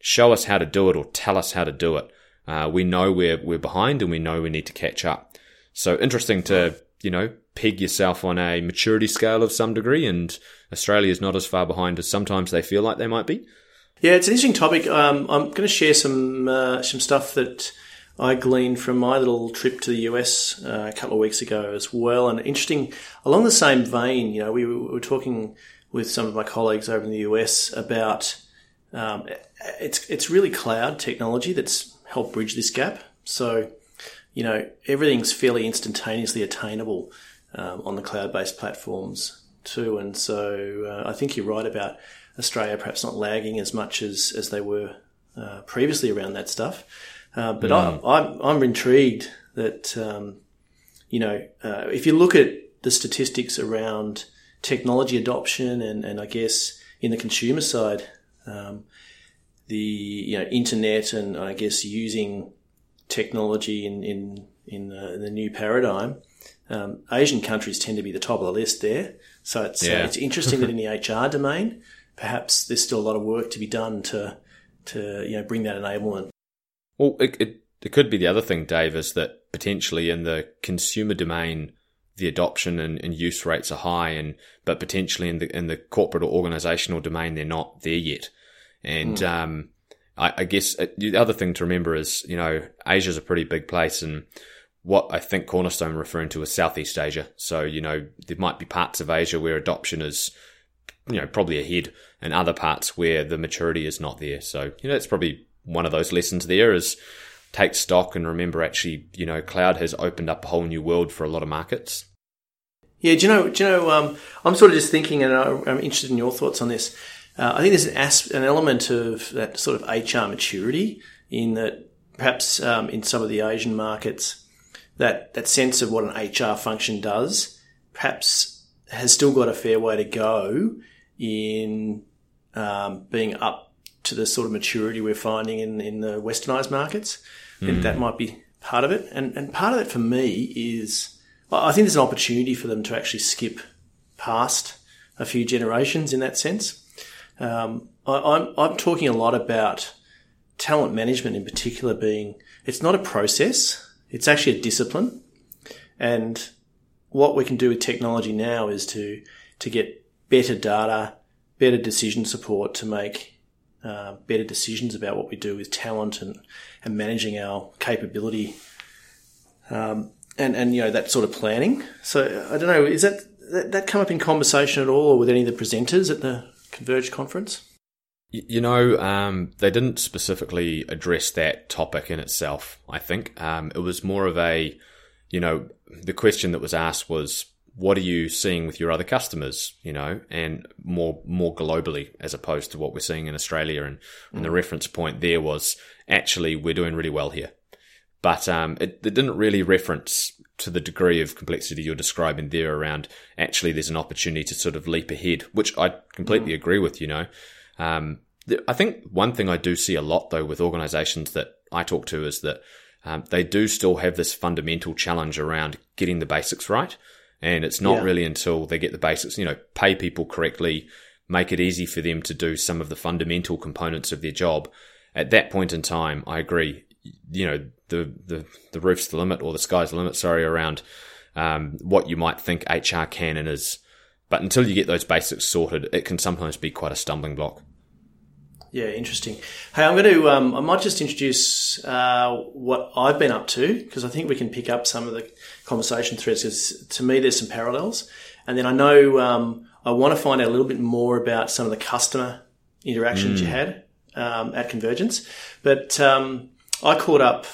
show 0.00 0.32
us 0.32 0.44
how 0.44 0.56
to 0.56 0.66
do 0.66 0.88
it 0.88 0.96
or 0.96 1.04
tell 1.06 1.36
us 1.36 1.52
how 1.52 1.64
to 1.64 1.72
do 1.72 1.96
it. 1.98 2.10
Uh, 2.48 2.68
we 2.72 2.82
know 2.82 3.12
we're 3.12 3.38
we're 3.44 3.58
behind 3.58 4.00
and 4.00 4.10
we 4.10 4.18
know 4.18 4.40
we 4.40 4.48
need 4.48 4.66
to 4.66 4.72
catch 4.72 5.04
up. 5.04 5.36
So 5.74 5.98
interesting 5.98 6.42
to 6.44 6.74
you 7.02 7.10
know 7.10 7.30
peg 7.54 7.80
yourself 7.80 8.24
on 8.24 8.38
a 8.38 8.62
maturity 8.62 9.06
scale 9.06 9.42
of 9.42 9.52
some 9.52 9.74
degree 9.74 10.06
and 10.06 10.36
Australia 10.72 11.10
is 11.10 11.20
not 11.20 11.36
as 11.36 11.46
far 11.46 11.66
behind 11.66 11.98
as 11.98 12.08
sometimes 12.08 12.50
they 12.50 12.62
feel 12.62 12.82
like 12.82 12.96
they 12.96 13.06
might 13.06 13.26
be. 13.26 13.46
Yeah, 14.00 14.12
it's 14.12 14.28
an 14.28 14.32
interesting 14.32 14.54
topic. 14.54 14.86
Um, 14.86 15.26
I'm 15.28 15.50
going 15.50 15.56
to 15.56 15.68
share 15.68 15.92
some 15.92 16.48
uh, 16.48 16.82
some 16.82 17.00
stuff 17.00 17.34
that 17.34 17.70
I 18.18 18.34
gleaned 18.34 18.80
from 18.80 18.96
my 18.96 19.18
little 19.18 19.50
trip 19.50 19.80
to 19.82 19.90
the 19.90 20.08
US 20.12 20.64
uh, 20.64 20.90
a 20.90 20.96
couple 20.96 21.16
of 21.16 21.20
weeks 21.20 21.42
ago 21.42 21.74
as 21.74 21.92
well. 21.92 22.30
And 22.30 22.40
interesting, 22.40 22.94
along 23.26 23.44
the 23.44 23.50
same 23.50 23.84
vein, 23.84 24.32
you 24.32 24.40
know, 24.42 24.52
we 24.52 24.64
were 24.64 25.00
talking 25.00 25.54
with 25.92 26.10
some 26.10 26.26
of 26.26 26.34
my 26.34 26.44
colleagues 26.44 26.88
over 26.88 27.04
in 27.04 27.10
the 27.10 27.18
US 27.18 27.72
about 27.76 28.40
um, 28.94 29.28
it's 29.80 30.08
it's 30.08 30.30
really 30.30 30.50
cloud 30.50 30.98
technology 30.98 31.52
that's 31.52 31.97
helped 32.08 32.32
bridge 32.32 32.54
this 32.54 32.70
gap. 32.70 33.02
So, 33.24 33.70
you 34.34 34.42
know, 34.42 34.68
everything's 34.86 35.32
fairly 35.32 35.66
instantaneously 35.66 36.42
attainable 36.42 37.12
um, 37.54 37.82
on 37.84 37.96
the 37.96 38.02
cloud 38.02 38.32
based 38.32 38.58
platforms 38.58 39.42
too. 39.64 39.98
And 39.98 40.16
so 40.16 40.84
uh, 40.86 41.08
I 41.08 41.12
think 41.12 41.36
you're 41.36 41.46
right 41.46 41.66
about 41.66 41.96
Australia 42.38 42.76
perhaps 42.76 43.04
not 43.04 43.14
lagging 43.14 43.58
as 43.60 43.74
much 43.74 44.02
as, 44.02 44.32
as 44.36 44.50
they 44.50 44.60
were 44.60 44.96
uh, 45.36 45.62
previously 45.62 46.10
around 46.10 46.32
that 46.34 46.48
stuff. 46.48 46.84
Uh, 47.36 47.52
but 47.52 47.70
mm. 47.70 48.00
I, 48.04 48.18
I'm, 48.18 48.40
I'm 48.40 48.62
intrigued 48.62 49.30
that, 49.54 49.96
um, 49.98 50.36
you 51.10 51.20
know, 51.20 51.46
uh, 51.62 51.86
if 51.90 52.06
you 52.06 52.16
look 52.16 52.34
at 52.34 52.82
the 52.82 52.90
statistics 52.90 53.58
around 53.58 54.24
technology 54.62 55.16
adoption 55.16 55.82
and, 55.82 56.04
and 56.04 56.20
I 56.20 56.26
guess 56.26 56.80
in 57.00 57.10
the 57.10 57.16
consumer 57.16 57.60
side, 57.60 58.08
um, 58.46 58.84
the 59.68 59.76
you 59.76 60.38
know 60.38 60.44
internet 60.46 61.12
and 61.12 61.36
I 61.36 61.54
guess 61.54 61.84
using 61.84 62.52
technology 63.08 63.86
in 63.86 64.02
in 64.02 64.46
in 64.66 64.88
the, 64.88 65.14
in 65.14 65.22
the 65.22 65.30
new 65.30 65.50
paradigm, 65.50 66.16
um, 66.68 67.00
Asian 67.10 67.40
countries 67.40 67.78
tend 67.78 67.96
to 67.96 68.02
be 68.02 68.12
the 68.12 68.18
top 68.18 68.40
of 68.40 68.46
the 68.46 68.52
list 68.52 68.82
there. 68.82 69.14
So 69.42 69.62
it's 69.62 69.82
uh, 69.82 69.90
yeah. 69.90 70.02
uh, 70.02 70.04
it's 70.06 70.16
interesting 70.16 70.60
that 70.60 70.70
in 70.70 70.76
the 70.78 70.86
HR 70.86 71.28
domain, 71.28 71.82
perhaps 72.16 72.66
there's 72.66 72.82
still 72.82 73.00
a 73.00 73.06
lot 73.08 73.16
of 73.16 73.22
work 73.22 73.50
to 73.50 73.58
be 73.58 73.66
done 73.66 74.02
to 74.04 74.38
to 74.86 75.24
you 75.26 75.36
know 75.36 75.44
bring 75.44 75.62
that 75.62 75.76
enablement. 75.76 76.30
Well, 76.98 77.16
it, 77.20 77.36
it, 77.40 77.60
it 77.80 77.92
could 77.92 78.10
be 78.10 78.16
the 78.16 78.26
other 78.26 78.40
thing, 78.40 78.64
Dave, 78.64 78.96
is 78.96 79.12
that 79.12 79.52
potentially 79.52 80.10
in 80.10 80.24
the 80.24 80.48
consumer 80.62 81.14
domain, 81.14 81.72
the 82.16 82.26
adoption 82.26 82.80
and, 82.80 83.02
and, 83.04 83.14
use 83.14 83.46
rates 83.46 83.70
are 83.70 83.78
high, 83.78 84.10
and 84.10 84.34
but 84.64 84.80
potentially 84.80 85.28
in 85.28 85.38
the 85.38 85.56
in 85.56 85.68
the 85.68 85.76
corporate 85.76 86.24
or 86.24 86.32
organizational 86.32 87.00
domain, 87.00 87.34
they're 87.34 87.44
not 87.44 87.82
there 87.82 87.94
yet. 87.94 88.30
And 88.84 89.16
mm. 89.16 89.28
um, 89.28 89.68
I, 90.16 90.32
I, 90.38 90.44
guess 90.44 90.78
uh, 90.78 90.86
the 90.96 91.16
other 91.16 91.32
thing 91.32 91.54
to 91.54 91.64
remember 91.64 91.94
is, 91.94 92.24
you 92.28 92.36
know, 92.36 92.62
Asia's 92.86 93.16
a 93.16 93.22
pretty 93.22 93.44
big 93.44 93.68
place, 93.68 94.02
and 94.02 94.24
what 94.82 95.08
I 95.10 95.18
think 95.18 95.46
Cornerstone 95.46 95.96
referring 95.96 96.28
to 96.30 96.42
is 96.42 96.52
Southeast 96.52 96.98
Asia. 96.98 97.28
So, 97.36 97.62
you 97.62 97.80
know, 97.80 98.06
there 98.26 98.36
might 98.38 98.58
be 98.58 98.64
parts 98.64 99.00
of 99.00 99.10
Asia 99.10 99.38
where 99.38 99.56
adoption 99.56 100.00
is, 100.00 100.30
you 101.10 101.20
know, 101.20 101.26
probably 101.26 101.58
ahead 101.58 101.92
and 102.22 102.32
other 102.32 102.52
parts 102.52 102.96
where 102.96 103.24
the 103.24 103.38
maturity 103.38 103.86
is 103.86 104.00
not 104.00 104.18
there. 104.18 104.40
So, 104.40 104.72
you 104.80 104.88
know, 104.88 104.96
it's 104.96 105.06
probably 105.06 105.46
one 105.64 105.84
of 105.84 105.92
those 105.92 106.12
lessons 106.12 106.46
there 106.46 106.72
is 106.72 106.96
take 107.52 107.74
stock 107.74 108.16
and 108.16 108.26
remember 108.26 108.62
actually, 108.62 109.06
you 109.14 109.26
know, 109.26 109.42
cloud 109.42 109.76
has 109.76 109.94
opened 109.98 110.30
up 110.30 110.44
a 110.44 110.48
whole 110.48 110.64
new 110.64 110.82
world 110.82 111.12
for 111.12 111.24
a 111.24 111.28
lot 111.28 111.42
of 111.42 111.48
markets. 111.48 112.06
Yeah, 113.00 113.14
do 113.14 113.26
you 113.26 113.32
know, 113.32 113.48
do 113.48 113.64
you 113.64 113.70
know, 113.70 113.90
um, 113.90 114.16
I'm 114.44 114.56
sort 114.56 114.70
of 114.70 114.76
just 114.76 114.90
thinking 114.90 115.22
and 115.22 115.32
I'm 115.32 115.78
interested 115.78 116.10
in 116.10 116.18
your 116.18 116.32
thoughts 116.32 116.60
on 116.60 116.68
this. 116.68 116.96
Uh, 117.38 117.52
I 117.54 117.60
think 117.60 117.70
there's 117.70 117.86
an, 117.86 117.96
asp- 117.96 118.32
an 118.32 118.44
element 118.44 118.90
of 118.90 119.30
that 119.32 119.58
sort 119.58 119.80
of 119.80 119.88
HR 119.88 120.28
maturity 120.28 121.00
in 121.30 121.54
that 121.54 121.90
perhaps 122.16 122.60
um, 122.60 122.88
in 122.90 123.02
some 123.02 123.22
of 123.22 123.28
the 123.28 123.40
Asian 123.40 123.76
markets, 123.76 124.44
that 124.96 125.34
that 125.34 125.46
sense 125.46 125.80
of 125.80 125.92
what 125.92 126.04
an 126.04 126.30
HR 126.30 126.56
function 126.56 127.00
does 127.00 127.58
perhaps 127.92 128.66
has 128.90 129.12
still 129.12 129.32
got 129.32 129.48
a 129.48 129.54
fair 129.54 129.78
way 129.78 129.96
to 129.96 130.04
go 130.04 130.76
in 131.18 132.02
um, 132.54 133.04
being 133.10 133.34
up 133.36 133.72
to 134.04 134.14
the 134.14 134.26
sort 134.26 134.46
of 134.46 134.52
maturity 134.52 135.00
we're 135.00 135.14
finding 135.14 135.58
in, 135.58 135.80
in 135.80 136.00
the 136.00 136.20
westernized 136.20 136.70
markets. 136.70 137.18
Mm. 137.60 137.68
And 137.68 137.82
that 137.82 137.98
might 137.98 138.16
be 138.16 138.42
part 138.60 138.84
of 138.84 138.90
it. 138.92 139.06
And, 139.12 139.36
and 139.36 139.52
part 139.52 139.74
of 139.74 139.80
it 139.80 139.90
for 139.90 139.98
me 139.98 140.44
is 140.56 141.18
I 141.50 141.72
think 141.72 141.86
there's 141.86 141.96
an 141.96 142.02
opportunity 142.02 142.54
for 142.54 142.68
them 142.68 142.82
to 142.84 142.96
actually 142.96 143.20
skip 143.20 143.60
past 144.16 144.76
a 145.18 145.24
few 145.24 145.44
generations 145.44 146.12
in 146.12 146.20
that 146.20 146.38
sense. 146.38 146.84
Um, 147.40 147.88
I, 148.06 148.18
I'm, 148.18 148.54
I'm 148.58 148.76
talking 148.76 149.08
a 149.08 149.12
lot 149.12 149.34
about 149.34 149.94
talent 150.56 150.92
management 150.92 151.36
in 151.36 151.44
particular 151.44 151.94
being, 151.94 152.34
it's 152.64 152.82
not 152.82 152.94
a 152.94 152.98
process 152.98 153.84
it's 154.10 154.28
actually 154.28 154.58
a 154.58 154.62
discipline. 154.62 155.22
And 155.98 156.48
what 157.10 157.34
we 157.34 157.44
can 157.44 157.56
do 157.56 157.70
with 157.70 157.80
technology 157.80 158.32
now 158.32 158.68
is 158.68 158.86
to, 158.86 159.22
to 159.58 159.70
get 159.70 160.06
better 160.28 160.54
data, 160.54 161.14
better 161.58 161.78
decision 161.78 162.24
support 162.24 162.74
to 162.76 162.86
make 162.86 163.40
uh, 163.84 164.14
better 164.26 164.44
decisions 164.44 164.94
about 164.94 165.16
what 165.16 165.28
we 165.28 165.36
do 165.36 165.56
with 165.56 165.70
talent 165.70 166.22
and, 166.22 166.38
and 166.84 166.96
managing 166.96 167.38
our 167.38 167.70
capability. 167.78 168.56
Um, 169.70 170.12
and, 170.36 170.54
and, 170.54 170.74
you 170.74 170.82
know, 170.82 170.90
that 170.90 171.10
sort 171.10 171.24
of 171.24 171.32
planning. 171.32 171.82
So 172.02 172.46
I 172.50 172.58
don't 172.58 172.68
know, 172.68 172.84
is 172.84 173.02
that, 173.02 173.20
that, 173.50 173.72
that 173.72 173.86
come 173.86 174.00
up 174.00 174.10
in 174.10 174.18
conversation 174.18 174.82
at 174.82 174.88
all 174.88 175.12
or 175.12 175.18
with 175.18 175.28
any 175.28 175.42
of 175.42 175.46
the 175.46 175.64
presenters 175.64 176.10
at 176.10 176.20
the 176.20 176.48
Converge 176.70 177.10
conference? 177.10 177.64
You 178.30 178.60
know, 178.60 178.98
um, 178.98 179.52
they 179.58 179.70
didn't 179.70 179.98
specifically 179.98 180.84
address 180.88 181.30
that 181.30 181.70
topic 181.70 182.10
in 182.10 182.20
itself. 182.20 182.78
I 182.88 182.98
think 182.98 183.40
um, 183.40 183.72
it 183.74 183.78
was 183.78 184.04
more 184.04 184.26
of 184.26 184.36
a, 184.36 184.78
you 185.30 185.40
know, 185.40 185.68
the 186.02 186.12
question 186.12 186.52
that 186.52 186.60
was 186.60 186.74
asked 186.74 187.08
was, 187.08 187.46
"What 187.74 187.96
are 187.96 188.02
you 188.02 188.28
seeing 188.28 188.66
with 188.66 188.80
your 188.80 188.92
other 188.92 189.04
customers?" 189.04 189.76
You 189.82 189.94
know, 189.94 190.20
and 190.30 190.66
more 190.84 191.22
more 191.24 191.54
globally 191.54 192.10
as 192.20 192.34
opposed 192.34 192.70
to 192.72 192.78
what 192.78 192.92
we're 192.92 193.00
seeing 193.00 193.28
in 193.28 193.34
Australia. 193.34 193.84
And, 193.84 193.96
mm. 193.96 194.02
and 194.34 194.44
the 194.44 194.50
mm. 194.50 194.54
reference 194.54 194.86
point 194.86 195.22
there 195.22 195.40
was 195.40 195.78
actually 196.06 196.54
we're 196.54 196.74
doing 196.74 196.94
really 196.94 197.08
well 197.08 197.30
here, 197.30 197.52
but 198.20 198.46
um, 198.46 198.76
it, 198.78 199.00
it 199.04 199.14
didn't 199.14 199.38
really 199.38 199.62
reference 199.62 200.37
to 200.58 200.70
the 200.70 200.80
degree 200.80 201.20
of 201.20 201.36
complexity 201.36 201.82
you're 201.82 201.94
describing 201.94 202.48
there 202.48 202.76
around 202.76 203.08
actually 203.36 203.72
there's 203.72 203.90
an 203.90 203.96
opportunity 203.96 204.44
to 204.44 204.54
sort 204.54 204.76
of 204.76 204.88
leap 204.88 205.10
ahead, 205.10 205.42
which 205.52 205.76
I 205.78 205.94
completely 206.12 206.52
mm. 206.52 206.56
agree 206.56 206.78
with. 206.78 207.00
You 207.00 207.06
know. 207.06 207.26
Um, 207.78 208.20
I 208.66 208.72
think 208.72 209.04
one 209.10 209.34
thing 209.34 209.48
I 209.48 209.56
do 209.56 209.76
see 209.76 209.94
a 209.94 210.02
lot 210.02 210.30
though 210.30 210.44
with 210.44 210.60
organizations 210.60 211.32
that 211.32 211.54
I 211.70 211.82
talk 211.82 212.06
to 212.06 212.24
is 212.24 212.40
that 212.40 212.62
um, 213.04 213.24
they 213.30 213.44
do 213.44 213.68
still 213.68 213.96
have 213.96 214.16
this 214.16 214.34
fundamental 214.34 214.94
challenge 214.94 215.38
around 215.38 215.78
getting 215.96 216.18
the 216.18 216.26
basics 216.26 216.68
right. 216.68 216.96
And 217.40 217.64
it's 217.64 217.80
not 217.80 217.98
yeah. 217.98 218.02
really 218.02 218.24
until 218.24 218.66
they 218.66 218.78
get 218.78 218.92
the 218.92 218.98
basics, 218.98 219.38
you 219.38 219.44
know, 219.44 219.56
pay 219.74 219.94
people 219.94 220.26
correctly, 220.26 220.88
make 221.28 221.52
it 221.52 221.60
easy 221.60 221.86
for 221.86 222.00
them 222.00 222.20
to 222.22 222.34
do 222.34 222.56
some 222.56 222.80
of 222.80 222.88
the 222.88 222.96
fundamental 222.96 223.56
components 223.56 224.10
of 224.10 224.22
their 224.22 224.32
job. 224.32 224.68
At 225.14 225.30
that 225.30 225.50
point 225.50 225.72
in 225.72 225.82
time, 225.82 226.24
I 226.26 226.38
agree, 226.38 226.84
you 227.30 227.46
know, 227.46 227.66
the, 227.88 228.12
the, 228.26 228.44
the 228.72 228.80
roof's 228.80 229.08
the 229.08 229.16
limit 229.16 229.42
or 229.42 229.52
the 229.52 229.58
sky's 229.58 229.90
the 229.90 229.96
limit, 229.96 230.16
sorry, 230.16 230.44
around 230.44 230.82
um, 231.36 231.78
what 231.80 232.08
you 232.08 232.16
might 232.16 232.40
think 232.40 232.64
HR 232.68 233.04
can 233.04 233.36
and 233.36 233.48
is. 233.48 233.78
But 234.28 234.42
until 234.42 234.66
you 234.66 234.74
get 234.74 234.86
those 234.86 235.04
basics 235.04 235.46
sorted, 235.46 235.88
it 235.92 236.04
can 236.04 236.18
sometimes 236.18 236.56
be 236.56 236.70
quite 236.70 236.92
a 236.92 236.96
stumbling 236.96 237.34
block. 237.34 237.62
Yeah, 238.70 238.88
interesting. 238.88 239.36
Hey, 239.74 239.84
I'm 239.84 239.96
going 239.96 240.12
to. 240.12 240.28
Um, 240.28 240.54
I 240.54 240.60
might 240.60 240.82
just 240.82 241.00
introduce 241.00 241.82
uh, 241.84 242.36
what 242.52 242.92
I've 242.94 243.18
been 243.18 243.32
up 243.32 243.46
to 243.48 243.82
because 243.82 244.04
I 244.04 244.08
think 244.08 244.28
we 244.28 244.36
can 244.36 244.50
pick 244.50 244.68
up 244.68 244.86
some 244.86 245.08
of 245.08 245.14
the 245.14 245.30
conversation 245.64 246.18
threads. 246.18 246.42
Because 246.42 246.86
to 246.88 247.02
me, 247.02 247.18
there's 247.18 247.38
some 247.38 247.48
parallels, 247.48 248.10
and 248.46 248.58
then 248.58 248.66
I 248.66 248.72
know 248.72 249.18
um, 249.18 249.66
I 249.86 249.92
want 249.92 250.14
to 250.14 250.22
find 250.22 250.42
out 250.42 250.48
a 250.48 250.50
little 250.50 250.66
bit 250.66 250.80
more 250.80 251.16
about 251.16 251.50
some 251.50 251.64
of 251.64 251.70
the 251.70 251.78
customer 251.78 252.42
interactions 252.84 253.40
mm. 253.40 253.44
you 253.44 253.50
had 253.50 253.84
um, 254.14 254.54
at 254.54 254.68
Convergence. 254.68 255.26
But 255.62 255.98
um, 255.98 256.50
I 256.82 256.98
caught 256.98 257.20
up 257.20 257.46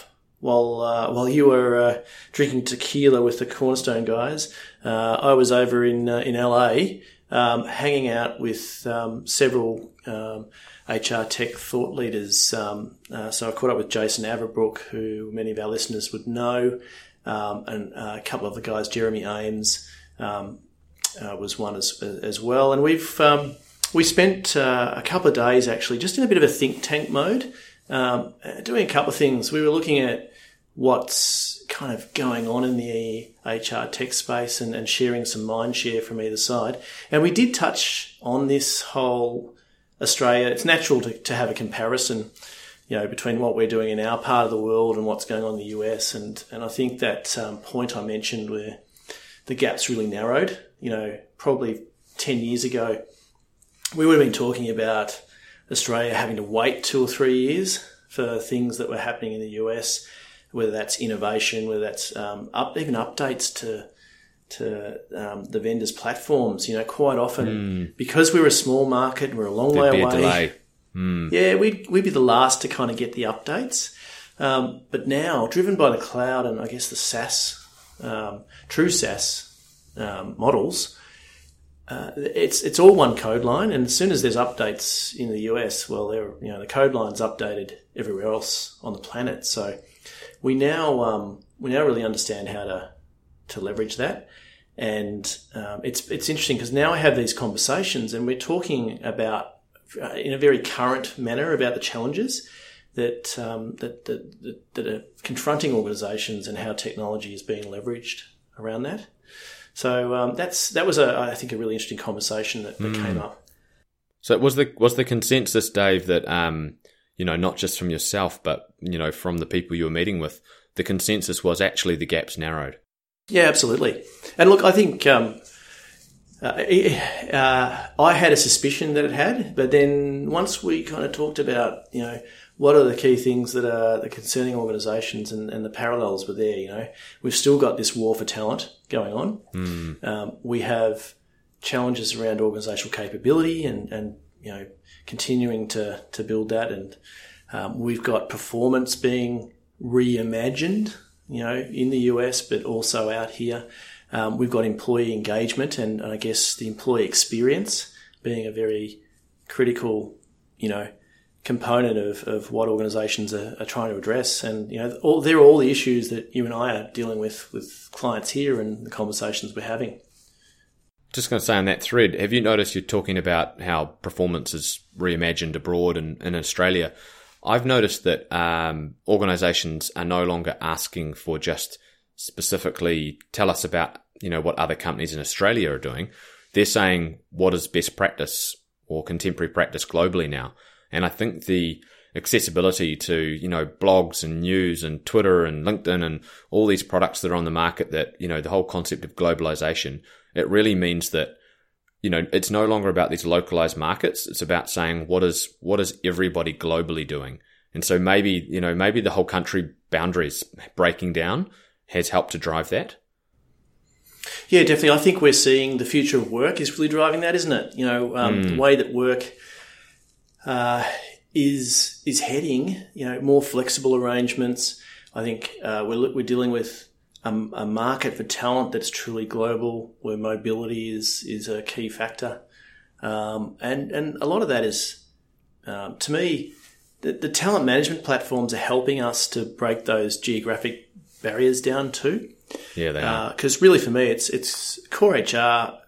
while 0.44 0.82
uh, 0.82 1.10
while 1.10 1.28
you 1.28 1.46
were 1.46 1.76
uh, 1.78 1.98
drinking 2.32 2.66
tequila 2.66 3.22
with 3.22 3.38
the 3.38 3.46
Cornerstone 3.46 4.04
guys. 4.04 4.54
Uh, 4.84 5.14
I 5.14 5.32
was 5.32 5.50
over 5.50 5.84
in 5.84 6.08
uh, 6.08 6.18
in 6.18 6.34
LA, 6.34 7.00
um, 7.30 7.64
hanging 7.64 8.08
out 8.08 8.40
with 8.40 8.86
um, 8.86 9.26
several 9.26 9.90
um, 10.04 10.46
HR 10.86 11.24
tech 11.24 11.52
thought 11.54 11.94
leaders. 11.94 12.52
Um, 12.52 12.96
uh, 13.10 13.30
so 13.30 13.48
I 13.48 13.52
caught 13.52 13.70
up 13.70 13.78
with 13.78 13.88
Jason 13.88 14.26
Averbook, 14.26 14.80
who 14.90 15.30
many 15.32 15.50
of 15.50 15.58
our 15.58 15.68
listeners 15.68 16.12
would 16.12 16.26
know, 16.26 16.78
um, 17.24 17.64
and 17.66 17.94
uh, 17.94 18.16
a 18.18 18.22
couple 18.22 18.46
of 18.46 18.54
the 18.54 18.60
guys, 18.60 18.88
Jeremy 18.88 19.24
Ames. 19.24 19.88
Um, 20.18 20.58
was 21.38 21.58
one 21.58 21.76
as 21.76 22.02
as 22.02 22.40
well, 22.40 22.72
and 22.72 22.82
we've 22.82 23.20
we 23.92 24.02
spent 24.02 24.56
a 24.56 25.02
couple 25.04 25.28
of 25.28 25.34
days 25.34 25.68
actually 25.68 25.98
just 26.00 26.18
in 26.18 26.24
a 26.24 26.26
bit 26.26 26.36
of 26.36 26.42
a 26.42 26.48
think 26.48 26.82
tank 26.82 27.08
mode, 27.08 27.54
doing 27.88 28.86
a 28.86 28.92
couple 28.92 29.10
of 29.10 29.16
things. 29.16 29.52
We 29.52 29.62
were 29.62 29.70
looking 29.70 29.98
at 29.98 30.32
what's 30.74 31.64
kind 31.68 31.92
of 31.92 32.12
going 32.14 32.48
on 32.48 32.64
in 32.64 32.76
the 32.76 33.30
HR 33.44 33.86
tech 33.90 34.12
space 34.12 34.60
and, 34.60 34.74
and 34.74 34.88
sharing 34.88 35.24
some 35.24 35.44
mind 35.44 35.76
share 35.76 36.00
from 36.00 36.20
either 36.20 36.36
side. 36.36 36.80
And 37.10 37.22
we 37.22 37.30
did 37.30 37.54
touch 37.54 38.16
on 38.22 38.48
this 38.48 38.82
whole 38.82 39.54
Australia. 40.00 40.48
It's 40.48 40.64
natural 40.64 41.00
to, 41.02 41.16
to 41.16 41.34
have 41.34 41.50
a 41.50 41.54
comparison, 41.54 42.30
you 42.88 42.98
know, 42.98 43.06
between 43.06 43.38
what 43.40 43.54
we're 43.54 43.68
doing 43.68 43.90
in 43.90 44.00
our 44.00 44.18
part 44.18 44.46
of 44.46 44.50
the 44.50 44.60
world 44.60 44.96
and 44.96 45.06
what's 45.06 45.24
going 45.24 45.44
on 45.44 45.54
in 45.54 45.58
the 45.58 45.76
US. 45.76 46.14
And, 46.14 46.42
and 46.50 46.64
I 46.64 46.68
think 46.68 46.98
that 47.00 47.36
um, 47.38 47.58
point 47.58 47.96
I 47.96 48.02
mentioned 48.02 48.50
where 48.50 48.78
the 49.46 49.54
gap's 49.54 49.88
really 49.88 50.06
narrowed, 50.06 50.58
you 50.80 50.90
know, 50.90 51.18
probably 51.36 51.82
10 52.18 52.38
years 52.38 52.64
ago, 52.64 53.02
we 53.94 54.06
would 54.06 54.18
have 54.18 54.24
been 54.24 54.32
talking 54.32 54.70
about 54.70 55.20
Australia 55.70 56.14
having 56.14 56.36
to 56.36 56.42
wait 56.42 56.84
two 56.84 57.02
or 57.02 57.08
three 57.08 57.38
years 57.38 57.84
for 58.08 58.38
things 58.38 58.78
that 58.78 58.88
were 58.88 58.98
happening 58.98 59.32
in 59.32 59.40
the 59.40 59.50
US 59.50 60.06
whether 60.54 60.70
that's 60.70 61.00
innovation, 61.00 61.66
whether 61.66 61.80
that's 61.80 62.14
um, 62.14 62.48
up, 62.54 62.78
even 62.78 62.94
updates 62.94 63.52
to 63.56 63.88
to 64.50 65.00
um, 65.16 65.44
the 65.46 65.58
vendors' 65.58 65.90
platforms. 65.90 66.68
You 66.68 66.78
know, 66.78 66.84
quite 66.84 67.18
often 67.18 67.46
mm. 67.46 67.96
because 67.96 68.32
we're 68.32 68.46
a 68.46 68.52
small 68.52 68.86
market, 68.86 69.34
we're 69.34 69.46
a 69.46 69.52
long 69.52 69.74
There'd 69.74 69.92
way 69.92 70.00
away. 70.00 70.52
Mm. 70.94 71.32
Yeah, 71.32 71.56
we'd 71.56 71.90
we'd 71.90 72.04
be 72.04 72.10
the 72.10 72.20
last 72.20 72.62
to 72.62 72.68
kind 72.68 72.88
of 72.88 72.96
get 72.96 73.14
the 73.14 73.24
updates. 73.24 73.96
Um, 74.38 74.82
but 74.92 75.08
now, 75.08 75.48
driven 75.48 75.74
by 75.74 75.90
the 75.90 75.98
cloud 75.98 76.46
and 76.46 76.60
I 76.60 76.68
guess 76.68 76.88
the 76.88 76.96
SaaS, 76.96 77.66
um, 78.00 78.44
true 78.68 78.90
SaaS 78.90 79.52
um, 79.96 80.36
models, 80.38 80.96
uh, 81.88 82.12
it's 82.16 82.62
it's 82.62 82.78
all 82.78 82.94
one 82.94 83.16
code 83.16 83.44
line, 83.44 83.70
and 83.70 83.86
as 83.86 83.96
soon 83.96 84.10
as 84.10 84.22
there's 84.22 84.36
updates 84.36 85.14
in 85.14 85.30
the 85.30 85.40
US, 85.42 85.88
well, 85.88 86.14
you 86.40 86.48
know 86.48 86.58
the 86.58 86.66
code 86.66 86.94
line's 86.94 87.20
updated 87.20 87.72
everywhere 87.94 88.26
else 88.26 88.78
on 88.82 88.94
the 88.94 88.98
planet. 88.98 89.44
So 89.44 89.78
we 90.40 90.54
now 90.54 91.02
um, 91.02 91.40
we 91.60 91.70
now 91.70 91.84
really 91.84 92.04
understand 92.04 92.48
how 92.48 92.64
to 92.64 92.90
to 93.48 93.60
leverage 93.60 93.96
that, 93.98 94.28
and 94.78 95.36
um, 95.54 95.82
it's 95.84 96.08
it's 96.10 96.28
interesting 96.28 96.56
because 96.56 96.72
now 96.72 96.92
I 96.92 96.98
have 96.98 97.16
these 97.16 97.34
conversations 97.34 98.14
and 98.14 98.26
we're 98.26 98.38
talking 98.38 99.02
about 99.04 99.56
uh, 100.00 100.14
in 100.14 100.32
a 100.32 100.38
very 100.38 100.58
current 100.58 101.18
manner 101.18 101.52
about 101.52 101.74
the 101.74 101.80
challenges 101.80 102.48
that, 102.94 103.38
um, 103.38 103.74
that, 103.76 104.04
that 104.04 104.74
that 104.74 104.86
are 104.86 105.02
confronting 105.22 105.72
organisations 105.72 106.46
and 106.46 106.58
how 106.58 106.72
technology 106.72 107.34
is 107.34 107.42
being 107.42 107.64
leveraged 107.64 108.22
around 108.58 108.84
that. 108.84 109.06
So 109.74 110.14
um, 110.14 110.34
that's 110.34 110.70
that 110.70 110.86
was 110.86 110.98
a 110.98 111.18
I 111.18 111.34
think 111.34 111.52
a 111.52 111.56
really 111.56 111.74
interesting 111.74 111.98
conversation 111.98 112.62
that, 112.62 112.78
that 112.78 112.92
mm. 112.92 113.04
came 113.04 113.18
up. 113.18 113.42
So 114.22 114.38
was 114.38 114.56
the 114.56 114.72
was 114.78 114.96
the 114.96 115.04
consensus, 115.04 115.68
Dave, 115.68 116.06
that 116.06 116.26
um, 116.26 116.76
you 117.16 117.24
know, 117.24 117.36
not 117.36 117.56
just 117.56 117.78
from 117.78 117.90
yourself, 117.90 118.42
but, 118.42 118.74
you 118.80 118.98
know, 118.98 119.12
from 119.12 119.38
the 119.38 119.46
people 119.46 119.76
you 119.76 119.84
were 119.84 119.90
meeting 119.90 120.18
with, 120.18 120.40
the 120.74 120.82
consensus 120.82 121.44
was 121.44 121.60
actually 121.60 121.96
the 121.96 122.06
gaps 122.06 122.36
narrowed. 122.36 122.78
Yeah, 123.28 123.44
absolutely. 123.44 124.04
And 124.36 124.50
look, 124.50 124.64
I 124.64 124.72
think 124.72 125.06
um, 125.06 125.40
uh, 126.42 126.46
uh, 126.46 127.86
I 127.98 128.12
had 128.12 128.32
a 128.32 128.36
suspicion 128.36 128.94
that 128.94 129.04
it 129.04 129.12
had, 129.12 129.54
but 129.54 129.70
then 129.70 130.28
once 130.30 130.62
we 130.62 130.82
kind 130.82 131.04
of 131.04 131.12
talked 131.12 131.38
about, 131.38 131.84
you 131.92 132.02
know, 132.02 132.20
what 132.56 132.76
are 132.76 132.84
the 132.84 132.94
key 132.94 133.16
things 133.16 133.52
that 133.52 133.64
are 133.64 134.00
the 134.00 134.08
concerning 134.08 134.54
organisations 134.54 135.32
and, 135.32 135.50
and, 135.50 135.64
the 135.64 135.70
parallels 135.70 136.28
were 136.28 136.34
there, 136.34 136.56
you 136.56 136.68
know, 136.68 136.88
we've 137.22 137.34
still 137.34 137.58
got 137.58 137.76
this 137.76 137.96
war 137.96 138.14
for 138.14 138.24
talent 138.24 138.72
going 138.88 139.12
on. 139.12 139.40
Mm. 139.54 140.04
Um, 140.04 140.36
we 140.42 140.60
have 140.60 141.14
challenges 141.60 142.14
around 142.14 142.38
organisational 142.38 142.92
capability 142.92 143.64
and, 143.64 143.92
and, 143.92 144.16
you 144.40 144.52
know, 144.52 144.66
continuing 145.06 145.66
to, 145.68 146.04
to 146.12 146.22
build 146.22 146.50
that. 146.50 146.70
And 146.70 146.96
um, 147.52 147.80
we've 147.80 148.02
got 148.02 148.28
performance 148.28 148.94
being 148.94 149.52
reimagined, 149.82 150.94
you 151.28 151.42
know, 151.42 151.56
in 151.56 151.90
the 151.90 151.98
US, 151.98 152.40
but 152.40 152.62
also 152.62 153.10
out 153.10 153.32
here. 153.32 153.68
Um, 154.12 154.38
we've 154.38 154.50
got 154.50 154.64
employee 154.64 155.12
engagement 155.12 155.76
and, 155.78 156.00
and 156.00 156.12
I 156.12 156.18
guess 156.18 156.54
the 156.54 156.68
employee 156.68 157.04
experience 157.04 157.92
being 158.22 158.46
a 158.46 158.52
very 158.52 159.00
critical, 159.48 160.14
you 160.56 160.68
know, 160.68 160.88
component 161.44 161.98
of, 161.98 162.26
of 162.26 162.50
what 162.50 162.68
organizations 162.68 163.34
are, 163.34 163.54
are, 163.60 163.66
trying 163.66 163.90
to 163.90 163.98
address. 163.98 164.42
And, 164.42 164.72
you 164.72 164.78
know, 164.78 164.98
all, 165.02 165.20
they're 165.20 165.38
all 165.38 165.58
the 165.58 165.70
issues 165.70 166.08
that 166.08 166.34
you 166.34 166.44
and 166.46 166.54
I 166.54 166.74
are 166.74 166.90
dealing 166.92 167.18
with 167.18 167.52
with 167.52 167.88
clients 167.92 168.30
here 168.30 168.60
and 168.60 168.86
the 168.86 168.90
conversations 168.90 169.54
we're 169.54 169.62
having. 169.62 170.00
Just 171.12 171.30
going 171.30 171.38
to 171.38 171.46
say 171.46 171.56
on 171.56 171.66
that 171.66 171.82
thread, 171.82 172.14
have 172.14 172.32
you 172.32 172.40
noticed 172.40 172.74
you're 172.74 172.82
talking 172.82 173.18
about 173.18 173.60
how 173.60 173.84
performance 173.84 174.52
is 174.52 174.80
reimagined 174.98 175.54
abroad 175.54 175.96
and 175.96 176.20
in 176.22 176.34
Australia? 176.34 176.92
I've 177.44 177.66
noticed 177.66 178.04
that 178.04 178.32
um, 178.34 178.94
organisations 179.06 179.90
are 179.94 180.04
no 180.04 180.24
longer 180.24 180.56
asking 180.60 181.14
for 181.14 181.38
just 181.38 181.78
specifically 182.16 183.18
tell 183.32 183.50
us 183.50 183.64
about 183.64 183.98
you 184.22 184.30
know 184.30 184.40
what 184.40 184.58
other 184.58 184.74
companies 184.74 185.12
in 185.12 185.20
Australia 185.20 185.70
are 185.70 185.78
doing. 185.78 186.08
They're 186.54 186.64
saying 186.64 187.18
what 187.30 187.52
is 187.52 187.68
best 187.68 187.96
practice 187.96 188.56
or 188.86 189.04
contemporary 189.04 189.52
practice 189.52 189.84
globally 189.84 190.28
now, 190.28 190.54
and 190.94 191.04
I 191.04 191.08
think 191.08 191.44
the 191.44 191.82
accessibility 192.16 192.94
to 192.94 193.16
you 193.16 193.48
know 193.48 193.66
blogs 193.66 194.22
and 194.22 194.40
news 194.40 194.84
and 194.84 195.04
Twitter 195.04 195.44
and 195.44 195.66
LinkedIn 195.66 196.04
and 196.04 196.20
all 196.50 196.66
these 196.66 196.82
products 196.82 197.20
that 197.20 197.30
are 197.30 197.36
on 197.36 197.44
the 197.44 197.50
market 197.50 197.90
that 197.90 198.14
you 198.18 198.28
know 198.28 198.40
the 198.40 198.50
whole 198.50 198.64
concept 198.64 199.04
of 199.04 199.16
globalization 199.16 200.00
it 200.34 200.48
really 200.48 200.74
means 200.74 201.10
that 201.10 201.36
you 202.02 202.10
know 202.10 202.26
it's 202.32 202.50
no 202.50 202.66
longer 202.66 202.88
about 202.88 203.10
these 203.10 203.24
localized 203.24 203.76
markets. 203.76 204.26
It's 204.26 204.42
about 204.42 204.68
saying 204.68 205.06
what 205.06 205.24
is 205.24 205.48
what 205.60 205.80
is 205.80 205.98
everybody 206.04 206.52
globally 206.52 207.06
doing. 207.06 207.38
And 207.72 207.84
so 207.84 207.98
maybe 207.98 208.46
you 208.48 208.60
know 208.60 208.74
maybe 208.74 209.00
the 209.00 209.10
whole 209.10 209.24
country 209.24 209.70
boundaries 209.90 210.44
breaking 210.76 211.12
down 211.12 211.50
has 211.86 212.10
helped 212.10 212.32
to 212.32 212.38
drive 212.38 212.68
that. 212.70 212.96
Yeah, 214.48 214.60
definitely. 214.60 214.90
I 214.90 214.98
think 214.98 215.20
we're 215.20 215.32
seeing 215.32 215.76
the 215.76 215.84
future 215.84 216.16
of 216.16 216.30
work 216.30 216.60
is 216.60 216.78
really 216.78 216.88
driving 216.88 217.20
that, 217.20 217.34
isn't 217.34 217.52
it? 217.52 217.74
You 217.76 217.86
know, 217.86 218.16
um, 218.16 218.42
mm. 218.42 218.48
the 218.50 218.56
way 218.56 218.74
that 218.76 218.92
work 218.92 219.32
uh, 220.46 220.84
is 221.34 222.02
is 222.06 222.20
heading. 222.20 222.82
You 222.94 223.06
know, 223.06 223.20
more 223.20 223.42
flexible 223.42 223.94
arrangements. 223.94 224.80
I 225.14 225.22
think 225.22 225.50
uh, 225.62 225.84
we're 225.86 226.14
we're 226.14 226.26
dealing 226.26 226.50
with 226.50 226.88
a, 227.24 227.30
a, 227.30 227.66
market 227.66 228.14
for 228.14 228.24
talent 228.24 228.72
that's 228.72 228.90
truly 228.90 229.24
global, 229.24 229.94
where 230.00 230.16
mobility 230.16 230.90
is 230.90 231.24
is 231.26 231.48
a 231.48 231.62
key 231.62 231.88
factor, 231.88 232.42
um, 233.00 233.56
and 233.60 233.92
and 233.92 234.16
a 234.20 234.26
lot 234.26 234.42
of 234.42 234.48
that 234.48 234.64
is, 234.64 235.04
um, 235.66 235.96
to 235.98 236.12
me, 236.12 236.52
the, 237.00 237.12
the, 237.12 237.28
talent 237.28 237.64
management 237.64 238.04
platforms 238.04 238.52
are 238.52 238.58
helping 238.58 239.00
us 239.00 239.26
to 239.28 239.44
break 239.44 239.84
those 239.84 240.18
geographic 240.18 240.90
barriers 241.22 241.60
down 241.60 241.92
too. 241.92 242.30
Yeah, 242.74 242.92
they 242.92 243.02
are. 243.02 243.30
Because 243.30 243.56
uh, 243.56 243.60
really, 243.62 243.78
for 243.78 243.90
me, 243.90 244.06
it's 244.06 244.28
it's 244.30 244.86
core 244.88 245.14
HR 245.14 245.78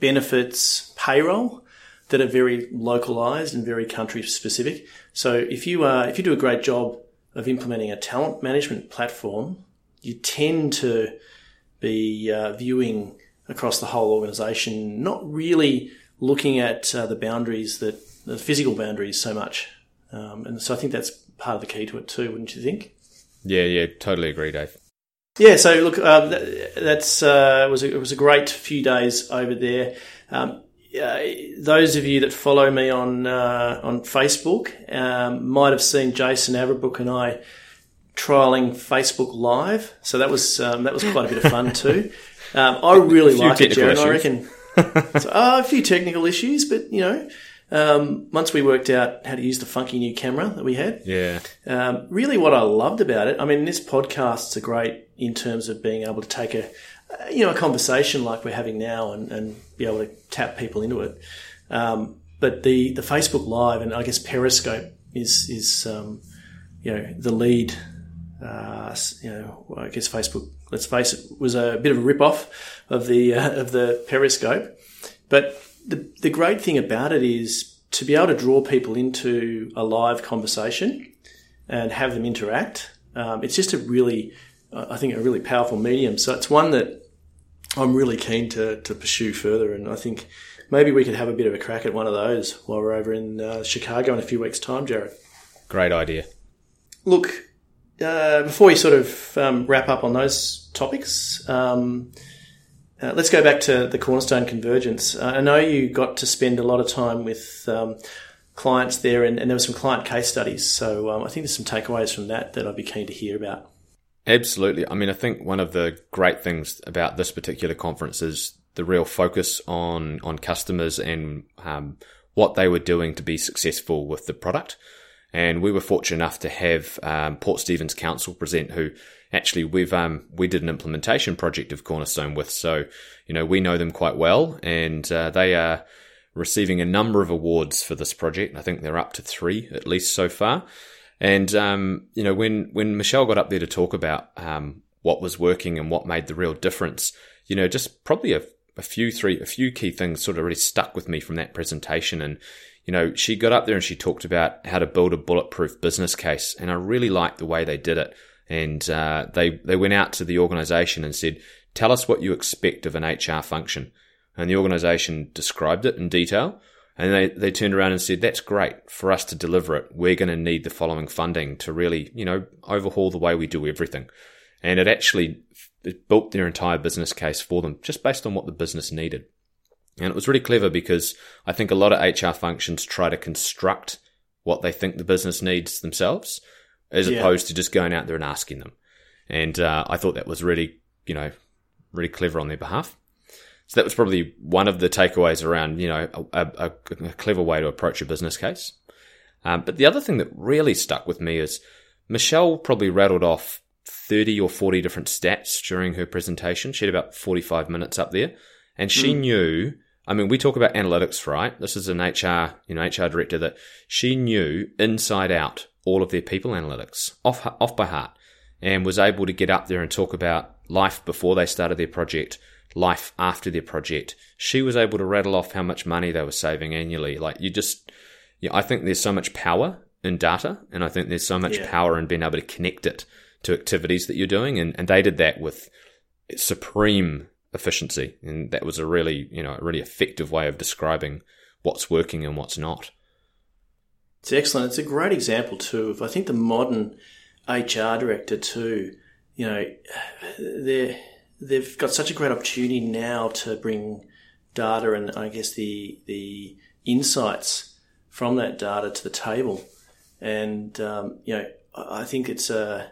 benefits 0.00 0.92
payroll 0.96 1.64
that 2.08 2.20
are 2.20 2.26
very 2.26 2.68
localized 2.72 3.54
and 3.54 3.64
very 3.64 3.84
country 3.84 4.22
specific. 4.22 4.86
So 5.12 5.34
if 5.34 5.66
you 5.66 5.84
uh, 5.84 6.06
if 6.08 6.18
you 6.18 6.24
do 6.24 6.32
a 6.32 6.36
great 6.36 6.62
job 6.62 6.98
of 7.34 7.46
implementing 7.46 7.90
a 7.90 7.96
talent 7.96 8.42
management 8.42 8.90
platform 8.90 9.64
you 10.02 10.14
tend 10.14 10.72
to 10.74 11.18
be 11.80 12.32
uh, 12.32 12.52
viewing 12.54 13.16
across 13.48 13.80
the 13.80 13.86
whole 13.86 14.12
organization, 14.12 15.02
not 15.02 15.20
really 15.30 15.90
looking 16.20 16.58
at 16.58 16.94
uh, 16.94 17.06
the 17.06 17.16
boundaries 17.16 17.78
that 17.78 18.00
the 18.24 18.38
physical 18.38 18.74
boundaries 18.74 19.20
so 19.20 19.32
much. 19.32 19.68
Um, 20.12 20.44
and 20.46 20.60
so 20.60 20.74
I 20.74 20.76
think 20.76 20.92
that's 20.92 21.10
part 21.38 21.56
of 21.56 21.60
the 21.60 21.66
key 21.66 21.86
to 21.86 21.98
it 21.98 22.08
too, 22.08 22.30
wouldn't 22.30 22.54
you 22.54 22.62
think? 22.62 22.94
Yeah, 23.44 23.64
yeah, 23.64 23.86
totally 24.00 24.30
agree, 24.30 24.52
Dave. 24.52 24.76
Yeah, 25.38 25.56
so 25.56 25.74
look, 25.74 25.98
um, 25.98 26.30
that, 26.30 26.74
that's 26.74 27.22
uh, 27.22 27.68
was 27.70 27.82
a, 27.82 27.94
it 27.94 27.98
was 27.98 28.10
a 28.10 28.16
great 28.16 28.50
few 28.50 28.82
days 28.82 29.30
over 29.30 29.54
there. 29.54 29.96
Um, 30.30 30.62
uh, 30.94 31.18
those 31.58 31.96
of 31.96 32.04
you 32.04 32.20
that 32.20 32.32
follow 32.32 32.70
me 32.70 32.90
on 32.90 33.26
uh, 33.26 33.80
on 33.82 34.00
Facebook 34.00 34.72
um, 34.92 35.48
might 35.48 35.70
have 35.70 35.82
seen 35.82 36.12
Jason 36.12 36.54
Averbook 36.54 36.98
and 37.00 37.10
I 37.10 37.40
trialing 38.14 38.70
Facebook 38.70 39.34
Live. 39.34 39.94
So 40.02 40.18
that 40.18 40.30
was 40.30 40.60
um, 40.60 40.84
that 40.84 40.92
was 40.92 41.04
quite 41.04 41.26
a 41.26 41.28
bit 41.34 41.44
of 41.44 41.50
fun 41.50 41.72
too. 41.72 42.10
Um, 42.54 42.78
I 42.82 42.96
really 42.96 43.34
like 43.34 43.60
it, 43.60 43.72
Jared. 43.72 43.98
I 43.98 44.08
reckon 44.08 44.44
so, 44.76 45.30
uh, 45.30 45.60
a 45.60 45.64
few 45.64 45.82
technical 45.82 46.24
issues, 46.24 46.64
but 46.64 46.92
you 46.92 47.00
know, 47.00 47.28
um, 47.70 48.28
once 48.32 48.52
we 48.52 48.62
worked 48.62 48.88
out 48.88 49.26
how 49.26 49.34
to 49.34 49.42
use 49.42 49.58
the 49.58 49.66
funky 49.66 49.98
new 49.98 50.14
camera 50.14 50.48
that 50.48 50.64
we 50.64 50.74
had, 50.74 51.02
yeah. 51.04 51.40
Um, 51.66 52.06
really, 52.08 52.38
what 52.38 52.54
I 52.54 52.62
loved 52.62 53.00
about 53.00 53.28
it, 53.28 53.38
I 53.38 53.44
mean, 53.44 53.64
this 53.64 53.84
podcast's 53.84 54.56
are 54.56 54.60
great 54.60 55.08
in 55.18 55.34
terms 55.34 55.68
of 55.68 55.82
being 55.82 56.02
able 56.02 56.22
to 56.22 56.28
take 56.28 56.54
a, 56.54 56.70
you 57.30 57.44
know, 57.44 57.50
a 57.50 57.54
conversation 57.54 58.24
like 58.24 58.44
we're 58.44 58.54
having 58.54 58.78
now 58.78 59.12
and, 59.12 59.30
and 59.32 59.76
be 59.76 59.86
able 59.86 59.98
to 59.98 60.10
tap 60.30 60.56
people 60.56 60.82
into 60.82 61.00
it. 61.00 61.20
Um, 61.70 62.16
but 62.40 62.62
the, 62.62 62.92
the 62.92 63.02
Facebook 63.02 63.46
Live 63.46 63.82
and 63.82 63.92
I 63.92 64.02
guess 64.02 64.18
Periscope 64.18 64.92
is 65.14 65.48
is 65.48 65.86
um, 65.86 66.20
you 66.82 66.92
know 66.92 67.14
the 67.18 67.32
lead. 67.32 67.74
Uh, 68.42 68.94
you 69.20 69.30
know, 69.30 69.74
I 69.76 69.88
guess 69.88 70.08
Facebook. 70.08 70.48
Let's 70.70 70.86
face 70.86 71.12
it, 71.14 71.40
was 71.40 71.54
a 71.54 71.78
bit 71.82 71.92
of 71.92 71.98
a 71.98 72.00
rip 72.00 72.20
off 72.20 72.84
of 72.88 73.06
the 73.06 73.34
uh, 73.34 73.50
of 73.60 73.72
the 73.72 74.04
Periscope. 74.08 74.78
But 75.28 75.60
the 75.86 76.08
the 76.20 76.30
great 76.30 76.60
thing 76.60 76.78
about 76.78 77.12
it 77.12 77.22
is 77.22 77.74
to 77.90 78.04
be 78.04 78.14
able 78.14 78.28
to 78.28 78.36
draw 78.36 78.60
people 78.60 78.94
into 78.94 79.72
a 79.74 79.82
live 79.82 80.22
conversation 80.22 81.12
and 81.68 81.90
have 81.92 82.14
them 82.14 82.24
interact. 82.24 82.90
Um, 83.14 83.42
it's 83.42 83.56
just 83.56 83.72
a 83.72 83.78
really, 83.78 84.32
I 84.72 84.96
think, 84.96 85.14
a 85.14 85.20
really 85.20 85.40
powerful 85.40 85.78
medium. 85.78 86.18
So 86.18 86.34
it's 86.34 86.50
one 86.50 86.70
that 86.72 87.02
I'm 87.76 87.94
really 87.94 88.16
keen 88.16 88.48
to, 88.50 88.80
to 88.82 88.94
pursue 88.94 89.32
further. 89.32 89.72
And 89.72 89.88
I 89.88 89.96
think 89.96 90.26
maybe 90.70 90.90
we 90.90 91.04
could 91.04 91.14
have 91.14 91.28
a 91.28 91.32
bit 91.32 91.46
of 91.46 91.54
a 91.54 91.58
crack 91.58 91.86
at 91.86 91.94
one 91.94 92.06
of 92.06 92.14
those 92.14 92.52
while 92.66 92.80
we're 92.80 92.92
over 92.92 93.12
in 93.12 93.40
uh, 93.40 93.62
Chicago 93.62 94.12
in 94.12 94.18
a 94.18 94.22
few 94.22 94.40
weeks' 94.40 94.58
time, 94.58 94.86
Jared. 94.86 95.12
Great 95.68 95.92
idea. 95.92 96.24
Look, 97.04 97.32
uh, 98.00 98.42
before 98.42 98.68
we 98.68 98.74
sort 98.74 98.94
of 98.94 99.38
um, 99.38 99.66
wrap 99.66 99.88
up 99.88 100.04
on 100.04 100.12
those 100.12 100.70
topics, 100.74 101.48
um, 101.48 102.12
uh, 103.00 103.12
let's 103.14 103.30
go 103.30 103.42
back 103.42 103.60
to 103.60 103.86
the 103.86 103.98
Cornerstone 103.98 104.46
Convergence. 104.46 105.14
Uh, 105.14 105.32
I 105.36 105.40
know 105.40 105.56
you 105.56 105.88
got 105.88 106.16
to 106.18 106.26
spend 106.26 106.58
a 106.58 106.64
lot 106.64 106.80
of 106.80 106.88
time 106.88 107.24
with 107.24 107.68
um, 107.68 107.96
clients 108.54 108.98
there, 108.98 109.24
and, 109.24 109.38
and, 109.38 109.48
there 109.48 109.54
were 109.54 109.60
some 109.60 109.74
client 109.74 110.04
case 110.04 110.28
studies. 110.28 110.68
So 110.68 111.10
um, 111.10 111.22
I 111.22 111.28
think 111.28 111.44
there's 111.44 111.56
some 111.56 111.64
takeaways 111.64 112.12
from 112.12 112.28
that 112.28 112.54
that 112.54 112.66
I'd 112.66 112.76
be 112.76 112.82
keen 112.82 113.06
to 113.06 113.12
hear 113.12 113.36
about. 113.36 113.70
Absolutely. 114.28 114.86
I 114.86 114.94
mean, 114.94 115.08
I 115.08 115.14
think 115.14 115.42
one 115.42 115.58
of 115.58 115.72
the 115.72 115.98
great 116.10 116.44
things 116.44 116.82
about 116.86 117.16
this 117.16 117.32
particular 117.32 117.74
conference 117.74 118.20
is 118.20 118.58
the 118.74 118.84
real 118.84 119.06
focus 119.06 119.62
on 119.66 120.20
on 120.22 120.38
customers 120.38 120.98
and 120.98 121.44
um, 121.64 121.96
what 122.34 122.54
they 122.54 122.68
were 122.68 122.78
doing 122.78 123.14
to 123.14 123.22
be 123.22 123.38
successful 123.38 124.06
with 124.06 124.26
the 124.26 124.34
product. 124.34 124.76
And 125.32 125.62
we 125.62 125.72
were 125.72 125.80
fortunate 125.80 126.18
enough 126.18 126.38
to 126.40 126.50
have 126.50 126.98
um, 127.02 127.36
Port 127.36 127.60
Stephens 127.60 127.94
Council 127.94 128.34
present, 128.34 128.70
who 128.70 128.90
actually 129.32 129.64
we've 129.64 129.94
um, 129.94 130.26
we 130.30 130.46
did 130.46 130.62
an 130.62 130.68
implementation 130.68 131.34
project 131.34 131.72
of 131.72 131.84
Cornerstone 131.84 132.34
with. 132.34 132.50
So 132.50 132.84
you 133.26 133.34
know 133.34 133.46
we 133.46 133.60
know 133.60 133.78
them 133.78 133.92
quite 133.92 134.16
well, 134.16 134.60
and 134.62 135.10
uh, 135.10 135.30
they 135.30 135.54
are 135.54 135.86
receiving 136.34 136.82
a 136.82 136.86
number 136.86 137.22
of 137.22 137.30
awards 137.30 137.82
for 137.82 137.94
this 137.94 138.12
project. 138.12 138.56
I 138.58 138.62
think 138.62 138.82
they're 138.82 138.98
up 138.98 139.14
to 139.14 139.22
three 139.22 139.70
at 139.72 139.86
least 139.86 140.14
so 140.14 140.28
far. 140.28 140.66
And 141.20 141.54
um, 141.54 142.06
you 142.14 142.22
know, 142.22 142.34
when 142.34 142.70
when 142.72 142.96
Michelle 142.96 143.26
got 143.26 143.38
up 143.38 143.50
there 143.50 143.58
to 143.58 143.66
talk 143.66 143.92
about 143.92 144.30
um, 144.36 144.82
what 145.02 145.20
was 145.20 145.38
working 145.38 145.78
and 145.78 145.90
what 145.90 146.06
made 146.06 146.26
the 146.26 146.34
real 146.34 146.54
difference, 146.54 147.12
you 147.46 147.56
know, 147.56 147.68
just 147.68 148.04
probably 148.04 148.32
a, 148.32 148.42
a 148.76 148.82
few 148.82 149.10
three 149.10 149.40
a 149.40 149.46
few 149.46 149.72
key 149.72 149.90
things 149.90 150.22
sort 150.22 150.38
of 150.38 150.44
really 150.44 150.54
stuck 150.54 150.94
with 150.94 151.08
me 151.08 151.20
from 151.20 151.36
that 151.36 151.54
presentation. 151.54 152.22
And 152.22 152.38
you 152.84 152.92
know, 152.92 153.14
she 153.14 153.36
got 153.36 153.52
up 153.52 153.66
there 153.66 153.74
and 153.74 153.84
she 153.84 153.96
talked 153.96 154.24
about 154.24 154.64
how 154.66 154.78
to 154.78 154.86
build 154.86 155.12
a 155.12 155.18
bulletproof 155.18 155.80
business 155.80 156.14
case, 156.14 156.54
and 156.58 156.70
I 156.70 156.74
really 156.74 157.10
liked 157.10 157.38
the 157.38 157.46
way 157.46 157.64
they 157.64 157.76
did 157.76 157.98
it. 157.98 158.14
And 158.48 158.88
uh, 158.88 159.26
they 159.34 159.60
they 159.64 159.76
went 159.76 159.94
out 159.94 160.12
to 160.14 160.24
the 160.24 160.38
organisation 160.38 161.04
and 161.04 161.14
said, 161.14 161.40
"Tell 161.74 161.90
us 161.90 162.06
what 162.06 162.22
you 162.22 162.32
expect 162.32 162.86
of 162.86 162.94
an 162.94 163.04
HR 163.04 163.42
function." 163.42 163.92
And 164.36 164.48
the 164.48 164.56
organisation 164.56 165.30
described 165.34 165.84
it 165.84 165.96
in 165.96 166.08
detail. 166.08 166.60
And 166.98 167.14
they, 167.14 167.28
they 167.28 167.52
turned 167.52 167.74
around 167.74 167.92
and 167.92 168.02
said, 168.02 168.20
that's 168.20 168.40
great 168.40 168.90
for 168.90 169.12
us 169.12 169.24
to 169.26 169.36
deliver 169.36 169.76
it. 169.76 169.86
We're 169.94 170.16
going 170.16 170.30
to 170.30 170.36
need 170.36 170.64
the 170.64 170.70
following 170.70 171.06
funding 171.06 171.56
to 171.58 171.72
really, 171.72 172.10
you 172.12 172.24
know, 172.24 172.46
overhaul 172.64 173.12
the 173.12 173.18
way 173.18 173.36
we 173.36 173.46
do 173.46 173.68
everything. 173.68 174.10
And 174.64 174.80
it 174.80 174.88
actually 174.88 175.42
it 175.84 176.08
built 176.08 176.32
their 176.32 176.46
entire 176.46 176.76
business 176.76 177.12
case 177.12 177.40
for 177.40 177.62
them 177.62 177.78
just 177.82 178.02
based 178.02 178.26
on 178.26 178.34
what 178.34 178.46
the 178.46 178.52
business 178.52 178.90
needed. 178.90 179.26
And 180.00 180.08
it 180.08 180.14
was 180.14 180.26
really 180.26 180.40
clever 180.40 180.68
because 180.68 181.14
I 181.46 181.52
think 181.52 181.70
a 181.70 181.76
lot 181.76 181.92
of 181.92 182.00
HR 182.00 182.36
functions 182.36 182.84
try 182.84 183.08
to 183.08 183.16
construct 183.16 184.00
what 184.42 184.62
they 184.62 184.72
think 184.72 184.96
the 184.96 185.04
business 185.04 185.40
needs 185.40 185.80
themselves 185.80 186.40
as 186.90 187.08
yeah. 187.08 187.18
opposed 187.18 187.46
to 187.46 187.54
just 187.54 187.72
going 187.72 187.92
out 187.92 188.06
there 188.06 188.16
and 188.16 188.24
asking 188.24 188.58
them. 188.58 188.72
And 189.28 189.58
uh, 189.60 189.84
I 189.88 189.96
thought 189.96 190.14
that 190.14 190.26
was 190.26 190.42
really, 190.42 190.80
you 191.06 191.14
know, 191.14 191.30
really 191.92 192.08
clever 192.08 192.40
on 192.40 192.48
their 192.48 192.56
behalf. 192.56 192.96
So 193.68 193.80
that 193.80 193.84
was 193.84 193.94
probably 193.94 194.34
one 194.40 194.66
of 194.66 194.80
the 194.80 194.88
takeaways 194.88 195.44
around, 195.44 195.80
you 195.80 195.88
know, 195.88 196.08
a, 196.32 196.46
a, 196.58 196.66
a 196.66 196.70
clever 197.12 197.42
way 197.42 197.60
to 197.60 197.68
approach 197.68 198.00
a 198.00 198.06
business 198.06 198.36
case. 198.36 198.72
Um, 199.44 199.62
but 199.64 199.76
the 199.76 199.86
other 199.86 200.00
thing 200.00 200.16
that 200.18 200.28
really 200.34 200.74
stuck 200.74 201.06
with 201.06 201.20
me 201.20 201.38
is 201.38 201.60
Michelle 202.08 202.56
probably 202.56 202.88
rattled 202.88 203.22
off 203.22 203.60
30 203.84 204.40
or 204.40 204.48
40 204.48 204.80
different 204.80 205.08
stats 205.08 205.62
during 205.66 205.94
her 205.94 206.06
presentation. 206.06 206.72
She 206.72 206.86
had 206.86 206.94
about 206.94 207.14
45 207.14 207.68
minutes 207.68 207.98
up 207.98 208.10
there 208.10 208.34
and 208.76 208.90
she 208.90 209.12
mm. 209.12 209.20
knew, 209.20 209.72
I 210.06 210.14
mean, 210.14 210.28
we 210.28 210.38
talk 210.38 210.56
about 210.56 210.74
analytics, 210.74 211.26
right? 211.26 211.58
This 211.60 211.76
is 211.76 211.88
an 211.88 212.00
HR, 212.00 212.54
you 212.66 212.74
know, 212.74 212.86
HR 212.86 213.08
director 213.08 213.36
that 213.38 213.56
she 213.86 214.16
knew 214.16 214.68
inside 214.78 215.30
out 215.30 215.66
all 215.84 216.02
of 216.02 216.10
their 216.10 216.22
people 216.22 216.52
analytics 216.52 217.16
off, 217.22 217.46
off 217.60 217.76
by 217.76 217.86
heart 217.86 218.12
and 218.62 218.84
was 218.84 218.98
able 218.98 219.26
to 219.26 219.32
get 219.32 219.50
up 219.50 219.68
there 219.68 219.82
and 219.82 219.90
talk 219.90 220.14
about 220.14 220.56
life 220.68 221.04
before 221.04 221.34
they 221.34 221.46
started 221.46 221.78
their 221.78 221.86
project, 221.86 222.38
life 222.74 223.12
after 223.18 223.50
their 223.50 223.62
project. 223.62 224.14
She 224.36 224.62
was 224.62 224.76
able 224.76 224.98
to 224.98 225.04
rattle 225.04 225.34
off 225.34 225.52
how 225.52 225.62
much 225.62 225.86
money 225.86 226.12
they 226.12 226.22
were 226.22 226.32
saving 226.32 226.74
annually. 226.74 227.18
Like 227.18 227.40
you 227.40 227.50
just, 227.50 227.90
yeah, 228.40 228.50
I 228.52 228.62
think 228.62 228.84
there's 228.84 229.00
so 229.00 229.12
much 229.12 229.34
power 229.34 229.78
in 230.02 230.16
data, 230.16 230.58
and 230.70 230.84
I 230.84 230.88
think 230.88 231.08
there's 231.08 231.26
so 231.26 231.38
much 231.38 231.58
yeah. 231.58 231.70
power 231.70 231.98
in 231.98 232.06
being 232.06 232.22
able 232.22 232.32
to 232.32 232.42
connect 232.42 232.86
it 232.86 233.04
to 233.42 233.54
activities 233.54 234.06
that 234.06 234.16
you're 234.16 234.26
doing, 234.26 234.58
and, 234.58 234.74
and 234.78 234.88
they 234.88 235.02
did 235.02 235.16
that 235.18 235.40
with 235.40 235.68
supreme 236.36 237.28
efficiency, 237.52 238.16
and 238.22 238.50
that 238.50 238.64
was 238.64 238.78
a 238.78 238.86
really, 238.86 239.28
you 239.30 239.42
know, 239.42 239.56
a 239.58 239.64
really 239.64 239.80
effective 239.80 240.30
way 240.30 240.46
of 240.48 240.58
describing 240.58 241.22
what's 241.62 241.90
working 241.90 242.24
and 242.24 242.36
what's 242.36 242.58
not. 242.58 242.90
It's 244.20 244.32
excellent. 244.32 244.68
It's 244.68 244.78
a 244.78 244.82
great 244.82 245.12
example 245.12 245.56
too 245.56 245.90
of 245.90 246.02
I 246.02 246.08
think 246.08 246.26
the 246.26 246.32
modern 246.32 246.96
HR 247.48 247.96
director 247.98 248.36
too. 248.36 248.94
You 249.36 249.46
know, 249.46 249.64
they're 250.38 250.98
they've 251.40 251.76
got 251.78 251.92
such 251.92 252.10
a 252.10 252.14
great 252.14 252.32
opportunity 252.32 252.80
now 252.80 253.28
to 253.28 253.56
bring 253.56 254.06
data 254.54 254.92
and 254.92 255.10
I 255.12 255.28
guess 255.28 255.54
the 255.54 256.00
the 256.06 256.56
insights 256.84 257.78
from 258.08 258.36
that 258.36 258.58
data 258.58 258.90
to 258.90 259.04
the 259.04 259.10
table. 259.10 259.64
And 260.20 260.78
um, 260.80 261.18
you 261.24 261.36
know, 261.36 261.46
I 261.74 262.04
think 262.04 262.28
it's 262.28 262.50
uh, 262.50 262.88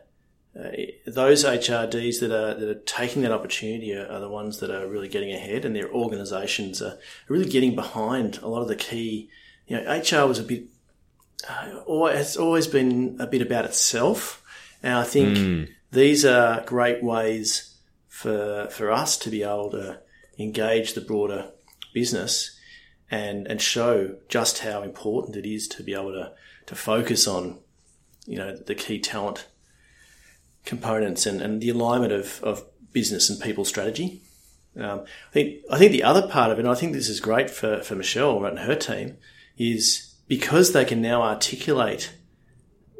uh, 0.58 0.70
those 1.06 1.44
HRDs 1.44 2.20
that 2.20 2.30
are 2.30 2.54
that 2.54 2.68
are 2.68 2.80
taking 2.80 3.22
that 3.22 3.32
opportunity 3.32 3.94
are, 3.94 4.06
are, 4.06 4.20
the 4.20 4.28
ones 4.28 4.60
that 4.60 4.70
are 4.70 4.86
really 4.86 5.08
getting 5.08 5.32
ahead, 5.32 5.64
and 5.64 5.74
their 5.74 5.90
organisations 5.90 6.80
are 6.80 6.98
really 7.28 7.48
getting 7.48 7.74
behind 7.74 8.38
a 8.38 8.48
lot 8.48 8.62
of 8.62 8.68
the 8.68 8.76
key. 8.76 9.28
You 9.66 9.80
know, 9.80 9.98
HR 9.98 10.28
was 10.28 10.38
a 10.38 10.44
bit. 10.44 10.66
Uh, 11.48 12.04
it's 12.06 12.36
always 12.36 12.66
been 12.68 13.16
a 13.18 13.26
bit 13.26 13.42
about 13.42 13.64
itself, 13.64 14.42
and 14.82 14.94
I 14.94 15.04
think 15.04 15.36
mm. 15.36 15.68
these 15.90 16.24
are 16.24 16.64
great 16.64 17.02
ways 17.02 17.75
for 18.16 18.66
for 18.70 18.90
us 18.90 19.18
to 19.18 19.28
be 19.28 19.42
able 19.42 19.70
to 19.70 20.00
engage 20.38 20.94
the 20.94 21.02
broader 21.02 21.50
business 21.92 22.58
and 23.10 23.46
and 23.46 23.60
show 23.60 24.16
just 24.30 24.60
how 24.60 24.82
important 24.82 25.36
it 25.36 25.46
is 25.46 25.68
to 25.68 25.82
be 25.82 25.92
able 25.92 26.12
to 26.12 26.32
to 26.64 26.74
focus 26.74 27.28
on 27.28 27.58
you 28.24 28.38
know 28.38 28.56
the 28.56 28.74
key 28.74 28.98
talent 28.98 29.46
components 30.64 31.26
and, 31.26 31.42
and 31.42 31.60
the 31.60 31.68
alignment 31.68 32.10
of, 32.10 32.42
of 32.42 32.64
business 32.90 33.28
and 33.28 33.38
people 33.38 33.66
strategy. 33.66 34.22
Um, 34.80 35.00
I 35.28 35.32
think 35.32 35.60
I 35.70 35.76
think 35.76 35.92
the 35.92 36.02
other 36.02 36.26
part 36.26 36.50
of 36.50 36.58
it, 36.58 36.62
and 36.62 36.70
I 36.70 36.74
think 36.74 36.94
this 36.94 37.10
is 37.10 37.20
great 37.20 37.50
for, 37.50 37.82
for 37.82 37.96
Michelle 37.96 38.46
and 38.46 38.60
her 38.60 38.74
team, 38.74 39.18
is 39.58 40.14
because 40.26 40.72
they 40.72 40.86
can 40.86 41.02
now 41.02 41.22
articulate 41.22 42.14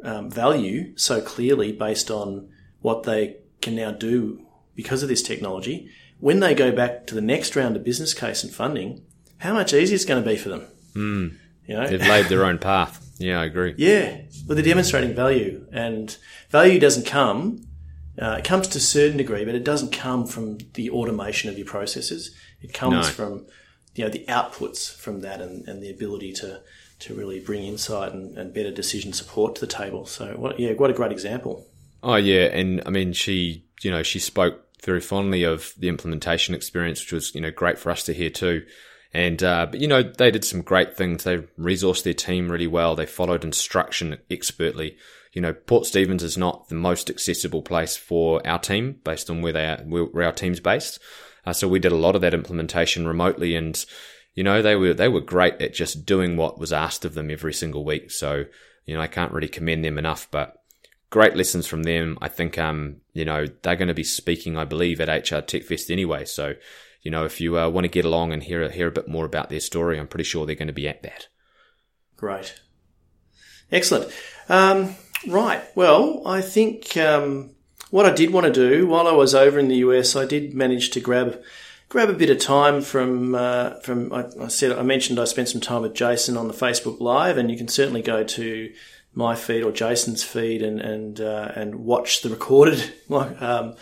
um, 0.03 0.29
value 0.29 0.95
so 0.95 1.21
clearly 1.21 1.71
based 1.71 2.11
on 2.11 2.49
what 2.81 3.01
they 3.01 3.37
can 3.61 3.75
now 3.75 3.89
do 3.89 4.46
because 4.77 5.03
of 5.03 5.09
this 5.09 5.23
technology, 5.23 5.89
when 6.19 6.39
they 6.39 6.55
go 6.55 6.71
back 6.71 7.07
to 7.07 7.15
the 7.15 7.21
next 7.21 7.55
round 7.55 7.75
of 7.75 7.83
business 7.83 8.13
case 8.13 8.43
and 8.43 8.53
funding, 8.53 9.01
how 9.39 9.53
much 9.53 9.73
easier 9.73 9.95
it's 9.95 10.05
going 10.05 10.23
to 10.23 10.29
be 10.29 10.37
for 10.37 10.49
them. 10.49 10.67
Mm. 10.93 11.37
You 11.65 11.75
know? 11.75 11.87
They've 11.87 11.99
laid 11.99 12.27
their 12.27 12.45
own 12.45 12.59
path. 12.59 13.03
Yeah, 13.17 13.41
I 13.41 13.45
agree. 13.45 13.73
Yeah, 13.77 14.21
but 14.45 14.53
they're 14.53 14.63
demonstrating 14.63 15.15
value, 15.15 15.67
and 15.73 16.15
value 16.49 16.79
doesn't 16.79 17.07
come. 17.07 17.67
Uh, 18.21 18.37
it 18.39 18.45
comes 18.45 18.67
to 18.69 18.77
a 18.77 18.81
certain 18.81 19.17
degree, 19.17 19.43
but 19.43 19.55
it 19.55 19.63
doesn't 19.63 19.91
come 19.91 20.25
from 20.27 20.59
the 20.75 20.91
automation 20.91 21.49
of 21.49 21.57
your 21.57 21.65
processes. 21.65 22.35
It 22.61 22.73
comes 22.73 22.93
no. 22.93 23.03
from 23.03 23.47
you 23.95 24.03
know 24.03 24.09
the 24.11 24.25
outputs 24.27 24.95
from 24.95 25.21
that 25.21 25.41
and, 25.41 25.67
and 25.67 25.81
the 25.81 25.89
ability 25.89 26.33
to 26.33 26.61
to 26.99 27.13
really 27.15 27.39
bring 27.39 27.63
insight 27.63 28.13
and, 28.13 28.37
and 28.37 28.53
better 28.53 28.71
decision 28.71 29.13
support 29.13 29.55
to 29.55 29.61
the 29.61 29.67
table. 29.67 30.05
So 30.05 30.33
what, 30.35 30.59
yeah, 30.59 30.73
what 30.73 30.89
a 30.89 30.93
great 30.93 31.11
example. 31.11 31.67
Oh 32.03 32.15
yeah, 32.15 32.45
and 32.45 32.83
I 32.85 32.91
mean 32.91 33.13
she 33.13 33.65
you 33.81 33.89
know 33.89 34.03
she 34.03 34.19
spoke 34.19 34.66
very 34.83 35.01
fondly 35.01 35.43
of 35.43 35.73
the 35.77 35.89
implementation 35.89 36.53
experience, 36.53 37.01
which 37.01 37.13
was 37.13 37.35
you 37.35 37.41
know 37.41 37.51
great 37.51 37.79
for 37.79 37.91
us 37.91 38.03
to 38.03 38.13
hear 38.13 38.29
too. 38.29 38.65
And 39.13 39.41
uh, 39.41 39.67
but 39.71 39.79
you 39.79 39.87
know 39.87 40.03
they 40.03 40.31
did 40.31 40.45
some 40.45 40.61
great 40.61 40.95
things. 40.95 41.23
They 41.23 41.39
resourced 41.59 42.03
their 42.03 42.13
team 42.13 42.51
really 42.51 42.67
well. 42.67 42.95
They 42.95 43.05
followed 43.05 43.43
instruction 43.43 44.17
expertly. 44.29 44.97
You 45.33 45.41
know, 45.41 45.53
Port 45.53 45.85
Stephens 45.85 46.23
is 46.23 46.37
not 46.37 46.67
the 46.69 46.75
most 46.75 47.09
accessible 47.09 47.61
place 47.61 47.95
for 47.95 48.45
our 48.47 48.59
team 48.59 48.99
based 49.03 49.29
on 49.29 49.41
where 49.41 49.53
they 49.53 49.65
are, 49.65 49.77
where 49.77 50.25
our 50.25 50.31
team's 50.31 50.59
based. 50.59 50.99
Uh, 51.45 51.53
so 51.53 51.67
we 51.67 51.79
did 51.79 51.91
a 51.91 51.95
lot 51.95 52.15
of 52.15 52.21
that 52.21 52.33
implementation 52.33 53.07
remotely, 53.07 53.55
and 53.55 53.85
you 54.35 54.43
know 54.43 54.61
they 54.61 54.75
were 54.75 54.93
they 54.93 55.07
were 55.07 55.21
great 55.21 55.61
at 55.61 55.73
just 55.73 56.05
doing 56.05 56.37
what 56.37 56.59
was 56.59 56.73
asked 56.73 57.05
of 57.05 57.13
them 57.13 57.31
every 57.31 57.53
single 57.53 57.85
week. 57.85 58.11
So 58.11 58.45
you 58.85 58.93
know 58.93 59.01
I 59.01 59.07
can't 59.07 59.31
really 59.31 59.47
commend 59.47 59.85
them 59.85 59.97
enough, 59.97 60.27
but 60.29 60.56
great 61.09 61.35
lessons 61.35 61.67
from 61.67 61.83
them. 61.83 62.17
I 62.21 62.27
think 62.27 62.57
um 62.57 62.97
you 63.13 63.25
know 63.25 63.45
they're 63.61 63.75
going 63.75 63.87
to 63.87 63.93
be 63.93 64.03
speaking, 64.03 64.57
I 64.57 64.65
believe, 64.65 64.99
at 65.01 65.31
HR 65.31 65.41
Tech 65.41 65.63
Fest 65.63 65.89
anyway. 65.89 66.25
So 66.25 66.55
you 67.01 67.11
know 67.11 67.25
if 67.25 67.39
you 67.41 67.57
uh, 67.57 67.69
want 67.69 67.85
to 67.85 67.89
get 67.89 68.05
along 68.05 68.33
and 68.33 68.43
hear 68.43 68.69
hear 68.69 68.87
a 68.87 68.91
bit 68.91 69.07
more 69.07 69.25
about 69.25 69.49
their 69.49 69.59
story, 69.59 69.99
I'm 69.99 70.07
pretty 70.07 70.25
sure 70.25 70.45
they're 70.45 70.55
going 70.55 70.67
to 70.67 70.73
be 70.73 70.87
at 70.87 71.03
that. 71.03 71.27
Great, 72.15 72.59
excellent. 73.71 74.11
Um, 74.49 74.95
right. 75.27 75.63
Well, 75.75 76.23
I 76.25 76.41
think 76.41 76.97
um, 76.97 77.51
what 77.91 78.05
I 78.05 78.11
did 78.11 78.31
want 78.31 78.45
to 78.45 78.53
do 78.53 78.87
while 78.87 79.07
I 79.07 79.13
was 79.13 79.35
over 79.35 79.59
in 79.59 79.67
the 79.67 79.77
US, 79.77 80.15
I 80.15 80.25
did 80.25 80.53
manage 80.53 80.89
to 80.91 80.99
grab 80.99 81.41
grab 81.89 82.09
a 82.09 82.13
bit 82.13 82.29
of 82.29 82.39
time 82.39 82.81
from 82.81 83.35
uh, 83.35 83.79
from. 83.81 84.11
I, 84.13 84.25
I, 84.41 84.47
said 84.47 84.77
I 84.77 84.83
mentioned 84.83 85.19
I 85.19 85.25
spent 85.25 85.49
some 85.49 85.61
time 85.61 85.83
with 85.83 85.93
Jason 85.93 86.37
on 86.37 86.47
the 86.47 86.53
Facebook 86.53 86.99
Live, 86.99 87.37
and 87.37 87.49
you 87.49 87.57
can 87.57 87.67
certainly 87.67 88.01
go 88.01 88.23
to 88.23 88.73
my 89.17 89.35
feed 89.35 89.63
or 89.63 89.71
Jason's 89.71 90.23
feed 90.23 90.61
and 90.61 90.79
and 90.79 91.19
uh, 91.19 91.51
and 91.55 91.75
watch 91.75 92.21
the 92.21 92.29
recorded 92.29 92.93
um, 93.09 93.75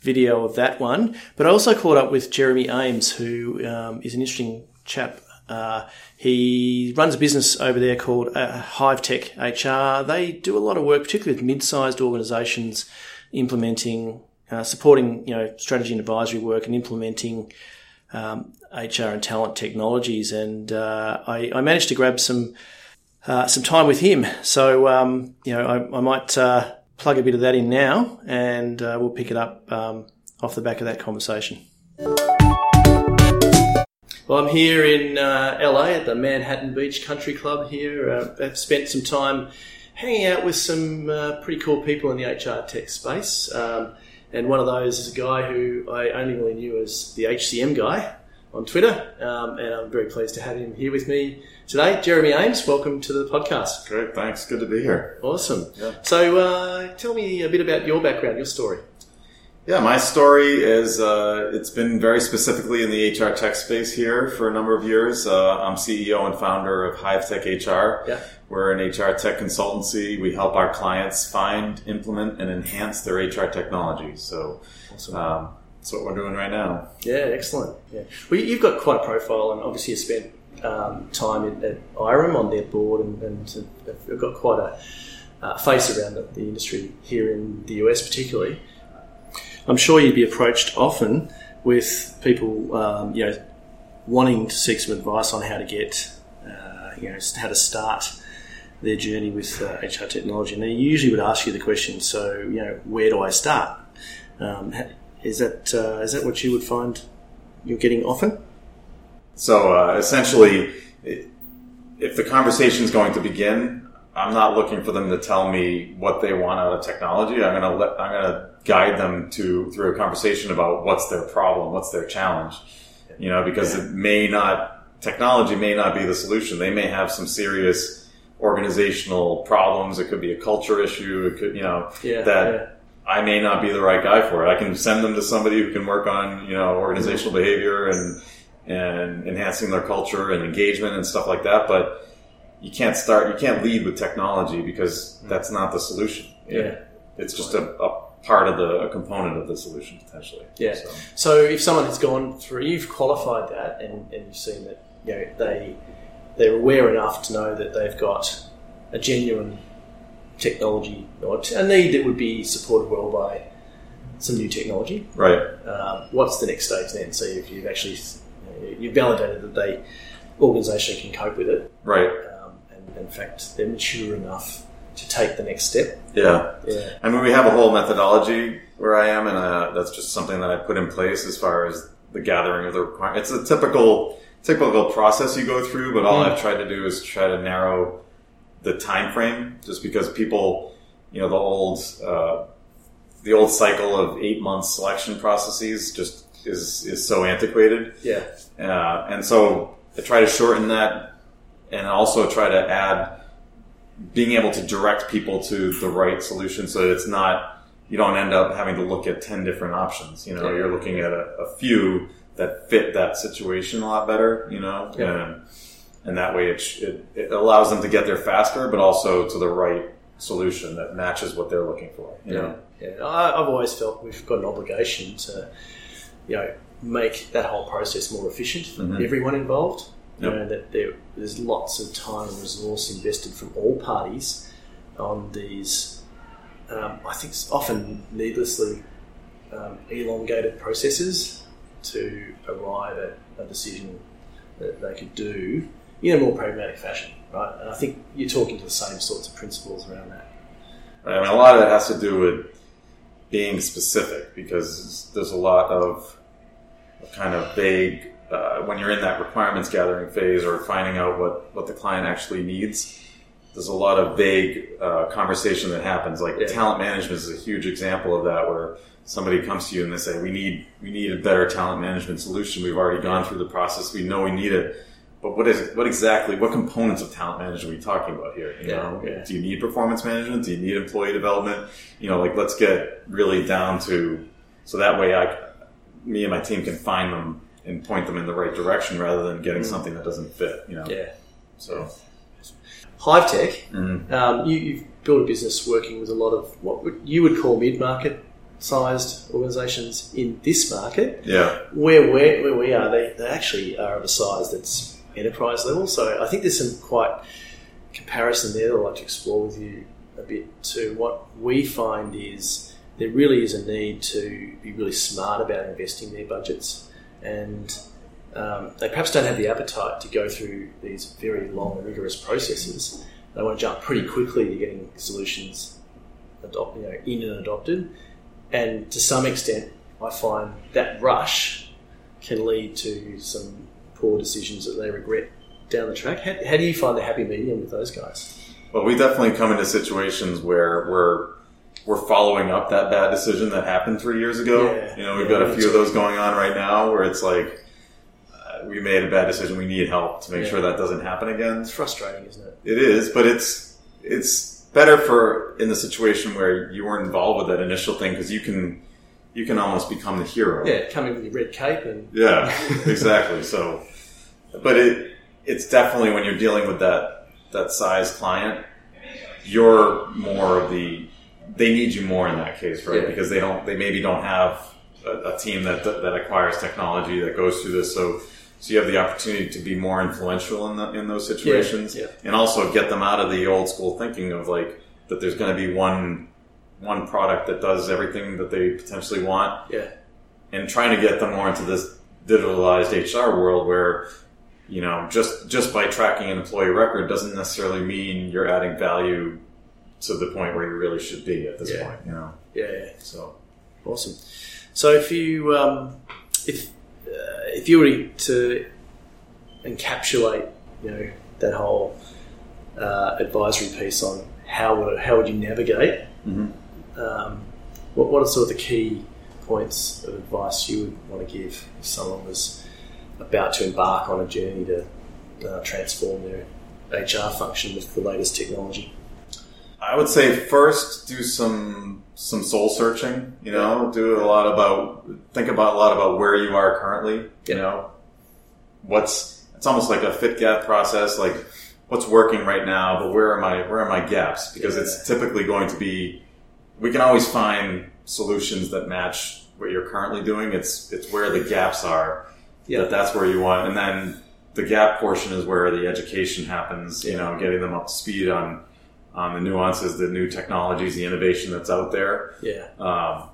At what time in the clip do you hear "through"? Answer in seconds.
119.72-119.94, 152.38-152.64, 185.64-185.92, 273.24-273.38, 320.28-320.70, 377.60-377.72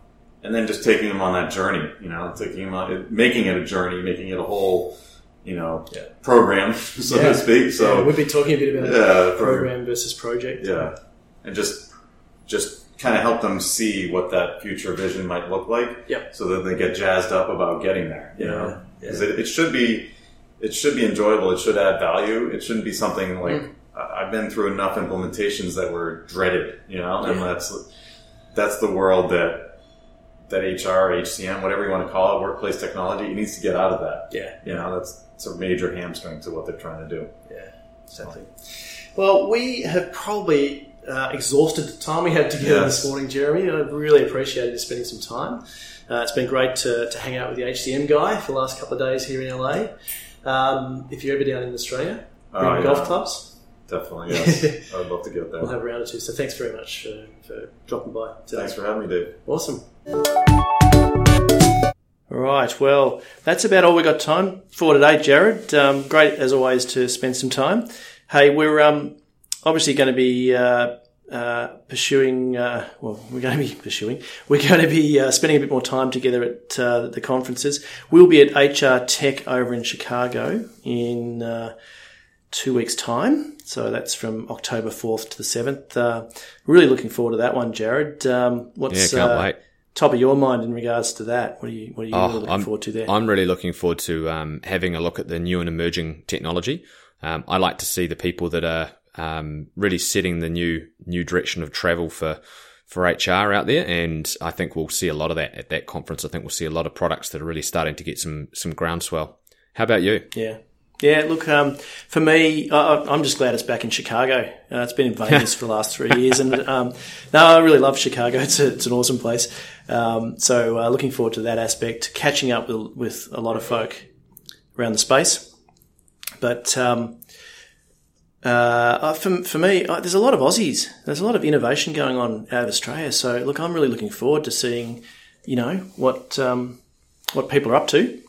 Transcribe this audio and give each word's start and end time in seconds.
and 0.45 0.55
then 0.55 0.67
just 0.69 0.85
taking 0.85 1.09
them 1.09 1.21
on 1.21 1.33
that 1.33 1.51
journey. 1.51 1.91
You 2.01 2.09
know, 2.11 2.33
taking 2.37 2.65
them 2.67 2.75
on, 2.75 3.07
making 3.11 3.47
it 3.47 3.57
a 3.57 3.65
journey, 3.65 4.01
making 4.03 4.29
it 4.29 4.39
a 4.39 4.43
whole, 4.45 4.97
you 5.45 5.57
know, 5.57 5.87
Yeah. 5.93 6.03
program, 6.23 6.75
so 7.09 7.17
Yeah. 7.17 7.29
to 7.31 7.35
speak. 7.35 7.65
Yeah, 7.65 7.71
So 7.71 8.05
we've 8.05 8.15
been 8.17 8.29
talking 8.29 8.53
a 8.53 8.59
bit 8.59 8.77
about 8.77 8.93
yeah, 8.93 9.35
program 9.39 9.85
versus 9.87 10.13
project. 10.13 10.67
yeah, 10.67 10.97
and 11.43 11.55
just 11.55 11.91
just 12.47 12.82
kind 13.03 13.17
of 13.17 13.23
help 13.23 13.41
them 13.43 13.61
see 13.61 14.11
what 14.11 14.31
that 14.31 14.63
future 14.63 14.95
vision 14.95 15.27
might 15.27 15.51
look 15.51 15.69
like. 15.69 16.05
Yep. 16.09 16.35
So 16.35 16.47
that 16.49 16.65
they 16.65 16.77
get 16.77 16.95
jazzed 16.95 17.33
up 17.33 17.49
about 17.49 17.83
getting 17.83 18.09
there. 18.09 18.35
You 18.39 18.47
Yeah, 18.47 18.51
know, 18.53 18.69
yeah. 18.69 18.81
because 19.01 19.21
it, 19.21 19.39
it 19.39 19.47
should 19.47 19.73
be 19.73 20.11
it 20.61 20.73
should 20.73 20.95
be 20.95 21.05
enjoyable. 21.05 21.51
It 21.51 21.59
should 21.59 21.77
add 21.77 21.99
value. 21.99 22.47
It 22.49 22.63
shouldn't 22.63 22.85
be 22.85 22.93
something 22.93 23.41
like 23.41 23.61
Mm. 23.63 23.75
I've 23.95 24.31
been 24.33 24.49
through 24.49 24.73
enough 24.73 24.97
implementations 24.97 25.75
that 25.77 25.93
were 25.93 26.23
dreaded. 26.27 26.81
You 26.89 26.99
know, 26.99 27.25
and 27.25 27.41
that's 27.43 27.71
that's 28.55 28.79
the 28.79 28.91
world 28.91 29.31
that 29.33 29.81
that 30.49 30.61
HR, 30.61 31.13
HCM, 31.23 31.63
whatever 31.63 31.85
you 31.85 31.91
want 31.91 32.07
to 32.07 32.13
call 32.13 32.39
it, 32.39 32.43
workplace 32.43 32.79
technology, 32.79 33.31
it 33.31 33.35
needs 33.35 33.55
to 33.57 33.63
get 33.63 33.75
out 33.75 33.93
of 33.93 34.01
that. 34.01 34.29
Yeah, 34.33 34.57
You 34.67 34.75
know, 34.75 34.95
that's 34.99 35.25
it's 35.35 35.47
a 35.47 35.57
major 35.57 35.95
hamstring 35.97 36.41
to 36.43 36.51
what 36.51 36.67
they're 36.67 36.77
trying 36.77 37.09
to 37.09 37.15
do. 37.17 37.27
yeah, 37.51 37.71
exactly. 38.05 38.43
Well, 39.17 39.49
we 39.51 39.81
have 39.83 40.13
probably 40.13 40.92
uh, 41.09 41.31
exhausted 41.33 41.83
the 41.87 41.97
time 42.01 42.25
we 42.25 42.31
had 42.31 42.51
together 42.51 42.83
Yes. 42.83 43.03
this 43.03 43.09
morning, 43.11 43.29
Jeremy. 43.29 43.69
I 43.71 43.75
really 43.91 44.25
appreciated 44.25 44.73
you 44.73 44.79
spending 44.79 45.05
some 45.05 45.21
time. 45.21 45.65
Uh, 46.11 46.23
it's 46.23 46.33
been 46.33 46.49
great 46.49 46.77
to, 46.77 47.09
to 47.11 47.19
hang 47.19 47.37
out 47.37 47.49
with 47.49 47.57
the 47.57 47.65
HCM 47.65 48.07
guy 48.09 48.37
for 48.41 48.53
the 48.53 48.59
last 48.59 48.79
couple 48.81 49.01
of 49.01 49.09
days 49.09 49.27
here 49.27 49.41
in 49.43 49.57
LA. 49.57 49.87
Um, 50.45 51.07
if 51.11 51.25
you're 51.25 51.37
ever 51.37 51.45
down 51.45 51.63
in 51.63 51.73
Australia, 51.75 52.27
Oh, 52.55 52.75
yeah. 52.75 52.83
golf 52.83 53.05
clubs. 53.07 53.57
Definitely, 53.89 54.31
yes. 54.35 54.93
I'd 54.95 55.07
love 55.07 55.23
to 55.25 55.31
get 55.31 55.51
there. 55.53 55.61
We'll 55.63 55.71
have 55.71 55.81
a 55.83 55.85
round 55.85 56.03
or 56.03 56.07
two. 56.07 56.21
So 56.21 56.33
thanks 56.33 56.57
very 56.57 56.75
much 56.77 57.05
for, 57.07 57.27
for 57.47 57.69
dropping 57.87 58.13
by 58.13 58.35
today. 58.47 58.63
Thanks 58.63 58.75
for 58.75 58.85
having 58.85 59.09
me, 59.09 59.15
Dave. 59.15 59.35
Awesome. 59.47 59.81
All 62.31 62.39
right. 62.39 62.81
Well, 62.81 63.21
that's 63.45 63.65
about 63.65 63.85
all 63.85 63.95
we 63.95 64.03
got 64.03 64.19
time 64.21 64.63
for 64.71 64.95
today, 64.95 65.23
Jared. 65.23 65.75
Um, 65.75 66.09
great 66.09 66.35
as 66.35 66.53
always 66.53 66.85
to 66.87 67.09
spend 67.09 67.37
some 67.37 67.51
time. 67.51 67.89
Hey, 68.31 68.49
we're 68.51 68.81
um, 68.81 69.17
obviously 69.65 69.95
going 69.95 70.09
to 70.09 70.17
be 70.17 70.55
uh, 70.55 70.97
uh, 71.31 71.69
pursuing. 71.89 72.57
Uh, 72.57 72.89
well, 73.01 73.21
we're 73.31 73.41
going 73.41 73.59
to 73.59 73.65
be 73.65 73.75
pursuing. 73.75 74.23
We're 74.49 74.67
going 74.67 74.81
to 74.81 74.89
be 74.89 75.19
uh, 75.19 75.31
spending 75.31 75.57
a 75.57 75.61
bit 75.61 75.71
more 75.71 75.83
time 75.83 76.11
together 76.11 76.43
at 76.43 76.79
uh, 76.79 77.09
the 77.09 77.21
conferences. 77.21 77.85
We'll 78.11 78.27
be 78.27 78.43
at 78.43 78.55
HR 78.55 79.05
Tech 79.05 79.47
over 79.49 79.73
in 79.75 79.83
Chicago 79.83 80.69
in 80.85 81.43
uh, 81.43 81.77
two 82.51 82.75
weeks' 82.75 82.95
time. 82.95 83.59
So 83.65 83.91
that's 83.91 84.15
from 84.15 84.51
October 84.51 84.91
fourth 84.91 85.31
to 85.31 85.39
the 85.39 85.45
seventh. 85.45 85.97
really 86.67 86.87
looking 86.87 87.11
forward 87.11 87.33
to 87.33 87.39
that 87.39 87.55
one, 87.55 87.73
Jared. 87.73 88.27
Um, 88.27 88.71
what's 88.75 89.13
yeah, 89.13 89.53
top 89.95 90.15
of 90.15 90.21
your 90.21 90.37
mind 90.37 90.63
in 90.63 90.73
regards 90.73 91.13
to 91.15 91.25
that? 91.25 91.63
What 91.63 91.69
are 91.69 91.75
you 91.75 91.93
What 91.95 92.05
are 92.05 92.09
you 92.09 92.15
oh, 92.15 92.27
really 92.29 92.41
looking 92.41 92.51
I'm, 92.51 92.63
forward 92.63 92.83
to 92.83 92.93
there? 92.93 93.11
I'm 93.11 93.27
really 93.27 93.47
looking 93.47 93.73
forward 93.73 93.99
to 94.01 94.29
um, 94.31 94.61
having 94.65 94.95
a 94.95 95.01
look 95.01 95.19
at 95.19 95.29
the 95.29 95.39
new 95.39 95.61
and 95.61 95.69
emerging 95.69 96.25
technology. 96.27 96.85
Um, 97.23 97.45
I 97.47 97.59
like 97.59 97.79
to 97.79 97.87
see 97.87 98.07
the 98.07 98.17
people 98.17 98.49
that 98.51 98.65
are 98.65 98.91
um, 99.17 99.69
really 99.77 99.99
setting 99.99 100.41
the 100.41 100.51
new 100.51 100.87
new 101.07 101.25
direction 101.25 101.63
of 101.63 101.73
travel 101.73 102.11
for 102.11 102.41
for 102.87 103.05
HR 103.05 103.53
out 103.53 103.67
there, 103.67 103.87
and 103.87 104.35
I 104.41 104.51
think 104.51 104.77
we'll 104.77 104.89
see 104.89 105.09
a 105.09 105.15
lot 105.15 105.31
of 105.31 105.37
that 105.37 105.55
at 105.55 105.71
that 105.71 105.87
conference. 105.87 106.25
I 106.25 106.29
think 106.29 106.45
we'll 106.45 106.51
see 106.51 106.67
a 106.67 106.71
lot 106.71 106.87
of 106.87 106.95
products 106.95 107.31
that 107.31 107.43
are 107.43 107.47
really 107.47 107.63
starting 107.63 107.95
to 107.97 108.05
get 108.05 108.19
some 108.19 108.49
some 108.53 108.75
groundswell. 108.75 109.39
How 109.75 109.85
about 109.85 110.03
you? 110.03 110.25
Yeah, 110.35 110.59
yeah, 111.03 111.25
look, 111.29 111.49
um, 111.49 111.77
for 112.07 112.21
me, 112.21 112.71
I, 112.71 113.13
am 113.13 113.25
just 113.25 113.37
glad 113.37 113.55
it's 113.55 113.65
back 113.65 113.83
in 113.83 113.91
Chicago. 113.91 114.53
Uh, 114.71 114.79
it's 114.79 114.93
been 114.93 115.09
in 115.09 115.15
Vegas 115.15 115.53
for 115.57 115.67
the 115.67 115.73
last 115.73 115.97
three 115.97 116.15
years, 116.17 116.39
and 116.39 116.55
um, 116.69 116.95
no, 117.33 117.45
I 117.45 117.59
really 117.59 117.81
love 117.81 117.99
Chicago. 117.99 118.39
It's, 118.43 118.61
a, 118.61 118.73
it's 118.73 118.87
an 118.87 118.93
awesome 118.93 119.19
place. 119.19 119.49
Um, 119.89 120.39
so, 120.39 120.79
uh, 120.79 120.89
looking 120.89 121.11
forward 121.11 121.33
to 121.35 121.43
that 121.43 121.59
aspect, 121.59 122.15
catching 122.15 122.53
up 122.53 122.69
with, 122.69 122.97
with, 122.97 123.29
a 123.33 123.41
lot 123.41 123.57
of 123.57 123.65
folk 123.65 124.01
around 124.79 124.93
the 124.93 124.99
space. 124.99 125.53
But 126.41 126.79
um, 126.79 127.21
uh, 128.45 129.13
for, 129.15 129.45
for 129.45 129.59
me, 129.59 129.85
there's 129.85 130.15
a 130.15 130.19
lot 130.19 130.35
of 130.35 130.41
Aussies. 130.41 130.89
There's 131.05 131.21
a 131.21 131.25
lot 131.25 131.37
of 131.37 131.45
innovation 131.45 131.93
going 131.93 132.17
on 132.17 132.47
out 132.51 132.65
of 132.65 132.69
Australia. 132.69 133.13
So, 133.13 133.39
look, 133.39 133.61
I'm 133.61 133.73
really 133.73 133.89
looking 133.89 134.11
forward 134.11 134.45
to 134.45 134.51
seeing, 134.51 135.03
you 135.45 135.57
know, 135.57 135.79
what 135.97 136.39
um, 136.39 136.81
what 137.33 137.49
people 137.49 137.73
are 137.73 137.77
up 137.77 137.89
to 137.89 138.21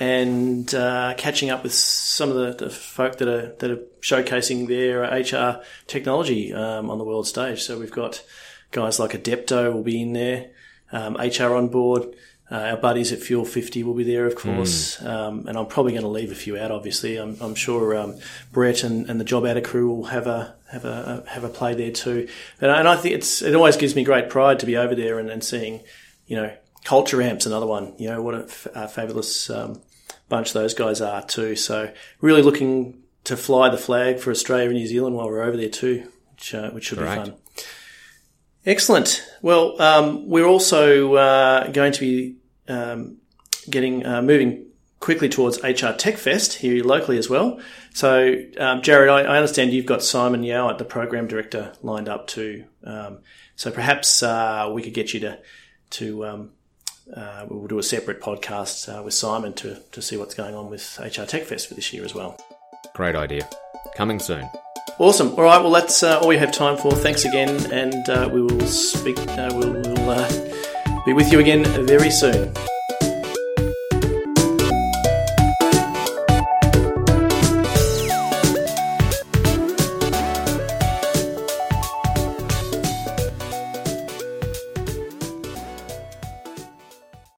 and 0.00 0.74
uh, 0.74 1.14
catching 1.16 1.50
up 1.50 1.62
with 1.62 1.72
some 1.72 2.30
of 2.30 2.34
the, 2.34 2.64
the, 2.64 2.70
folk 2.70 3.18
that 3.18 3.28
are 3.28 3.54
that 3.58 3.70
are 3.70 3.80
showcasing 4.00 4.66
their 4.66 5.02
HR 5.02 5.62
technology 5.86 6.52
um, 6.52 6.90
on 6.90 6.98
the 6.98 7.04
world 7.04 7.26
stage. 7.26 7.62
So 7.62 7.78
we've 7.78 7.92
got 7.92 8.24
guys 8.70 8.98
like 8.98 9.12
Adepto 9.12 9.72
will 9.72 9.82
be 9.82 10.02
in 10.02 10.12
there, 10.12 10.50
um, 10.90 11.16
HROnboard. 11.16 12.14
Uh, 12.52 12.72
our 12.72 12.76
buddies 12.76 13.12
at 13.12 13.20
Fuel50 13.20 13.82
will 13.82 13.94
be 13.94 14.04
there, 14.04 14.26
of 14.26 14.36
course, 14.36 14.98
mm. 14.98 15.06
um, 15.06 15.46
and 15.48 15.56
I'm 15.56 15.64
probably 15.64 15.92
going 15.92 16.02
to 16.02 16.08
leave 16.08 16.30
a 16.30 16.34
few 16.34 16.58
out. 16.58 16.70
Obviously, 16.70 17.16
I'm, 17.16 17.34
I'm 17.40 17.54
sure 17.54 17.96
um, 17.96 18.18
Brett 18.52 18.84
and, 18.84 19.08
and 19.08 19.18
the 19.18 19.24
JobAdder 19.24 19.64
crew 19.64 19.88
will 19.88 20.04
have 20.04 20.26
a 20.26 20.54
have 20.70 20.84
a 20.84 21.24
have 21.28 21.44
a 21.44 21.48
play 21.48 21.74
there 21.74 21.90
too. 21.90 22.28
And, 22.60 22.70
and 22.70 22.86
I 22.86 22.96
think 22.96 23.14
it's 23.14 23.40
it 23.40 23.54
always 23.54 23.78
gives 23.78 23.96
me 23.96 24.04
great 24.04 24.28
pride 24.28 24.58
to 24.58 24.66
be 24.66 24.76
over 24.76 24.94
there 24.94 25.18
and, 25.18 25.30
and 25.30 25.42
seeing, 25.42 25.80
you 26.26 26.36
know, 26.36 26.54
Culture 26.84 27.22
Amp's 27.22 27.46
another 27.46 27.66
one. 27.66 27.94
You 27.96 28.10
know, 28.10 28.20
what 28.20 28.34
a, 28.34 28.42
f- 28.42 28.66
a 28.74 28.86
fabulous 28.86 29.48
um, 29.48 29.80
bunch 30.28 30.52
those 30.52 30.74
guys 30.74 31.00
are 31.00 31.22
too. 31.22 31.56
So 31.56 31.90
really 32.20 32.42
looking 32.42 33.02
to 33.24 33.36
fly 33.38 33.70
the 33.70 33.78
flag 33.78 34.18
for 34.18 34.30
Australia 34.30 34.66
and 34.66 34.74
New 34.74 34.86
Zealand 34.86 35.16
while 35.16 35.26
we're 35.26 35.42
over 35.42 35.56
there 35.56 35.70
too, 35.70 36.06
which, 36.32 36.54
uh, 36.54 36.70
which 36.72 36.84
should 36.84 36.98
be 36.98 37.06
fun. 37.06 37.34
Excellent. 38.66 39.26
Well, 39.40 39.80
um, 39.80 40.28
we're 40.28 40.46
also 40.46 41.14
uh, 41.14 41.68
going 41.68 41.92
to 41.92 42.00
be 42.00 42.36
um, 42.68 43.18
getting 43.68 44.04
uh, 44.04 44.22
moving 44.22 44.66
quickly 45.00 45.28
towards 45.28 45.62
HR 45.62 45.92
Tech 45.92 46.16
Fest 46.16 46.54
here 46.54 46.84
locally 46.84 47.18
as 47.18 47.28
well. 47.28 47.60
So, 47.92 48.36
um, 48.58 48.82
Jared, 48.82 49.10
I, 49.10 49.22
I, 49.22 49.36
understand 49.36 49.72
you've 49.72 49.84
got 49.84 50.02
Simon 50.02 50.44
Yao, 50.44 50.70
at 50.70 50.78
the 50.78 50.84
program 50.84 51.26
director, 51.26 51.72
lined 51.82 52.08
up 52.08 52.28
too. 52.28 52.64
Um, 52.84 53.18
so 53.56 53.70
perhaps 53.70 54.22
uh, 54.22 54.70
we 54.72 54.82
could 54.82 54.94
get 54.94 55.12
you 55.12 55.20
to 55.20 55.38
to 55.90 56.24
um, 56.24 56.50
uh, 57.14 57.46
we'll 57.48 57.66
do 57.66 57.78
a 57.78 57.82
separate 57.82 58.20
podcast 58.20 58.88
uh, 58.88 59.02
with 59.02 59.14
Simon 59.14 59.52
to, 59.54 59.80
to 59.92 60.00
see 60.00 60.16
what's 60.16 60.34
going 60.34 60.54
on 60.54 60.70
with 60.70 60.98
HR 60.98 61.24
Tech 61.24 61.44
Fest 61.44 61.68
for 61.68 61.74
this 61.74 61.92
year 61.92 62.04
as 62.04 62.14
well. 62.14 62.38
Great 62.94 63.16
idea. 63.16 63.48
Coming 63.96 64.18
soon. 64.18 64.48
Awesome. 64.98 65.30
All 65.30 65.42
right. 65.42 65.60
Well, 65.60 65.72
that's 65.72 66.02
uh, 66.02 66.20
all 66.20 66.28
we 66.28 66.36
have 66.36 66.52
time 66.52 66.76
for. 66.76 66.92
Thanks 66.92 67.24
again, 67.24 67.72
and 67.72 68.08
uh, 68.08 68.28
we 68.32 68.42
will 68.42 68.60
speak. 68.66 69.18
Uh, 69.18 69.50
we'll, 69.54 69.72
we'll 69.72 70.10
uh, 70.10 70.28
be 71.04 71.12
with 71.12 71.32
you 71.32 71.40
again 71.40 71.64
very 71.86 72.10
soon. 72.10 72.52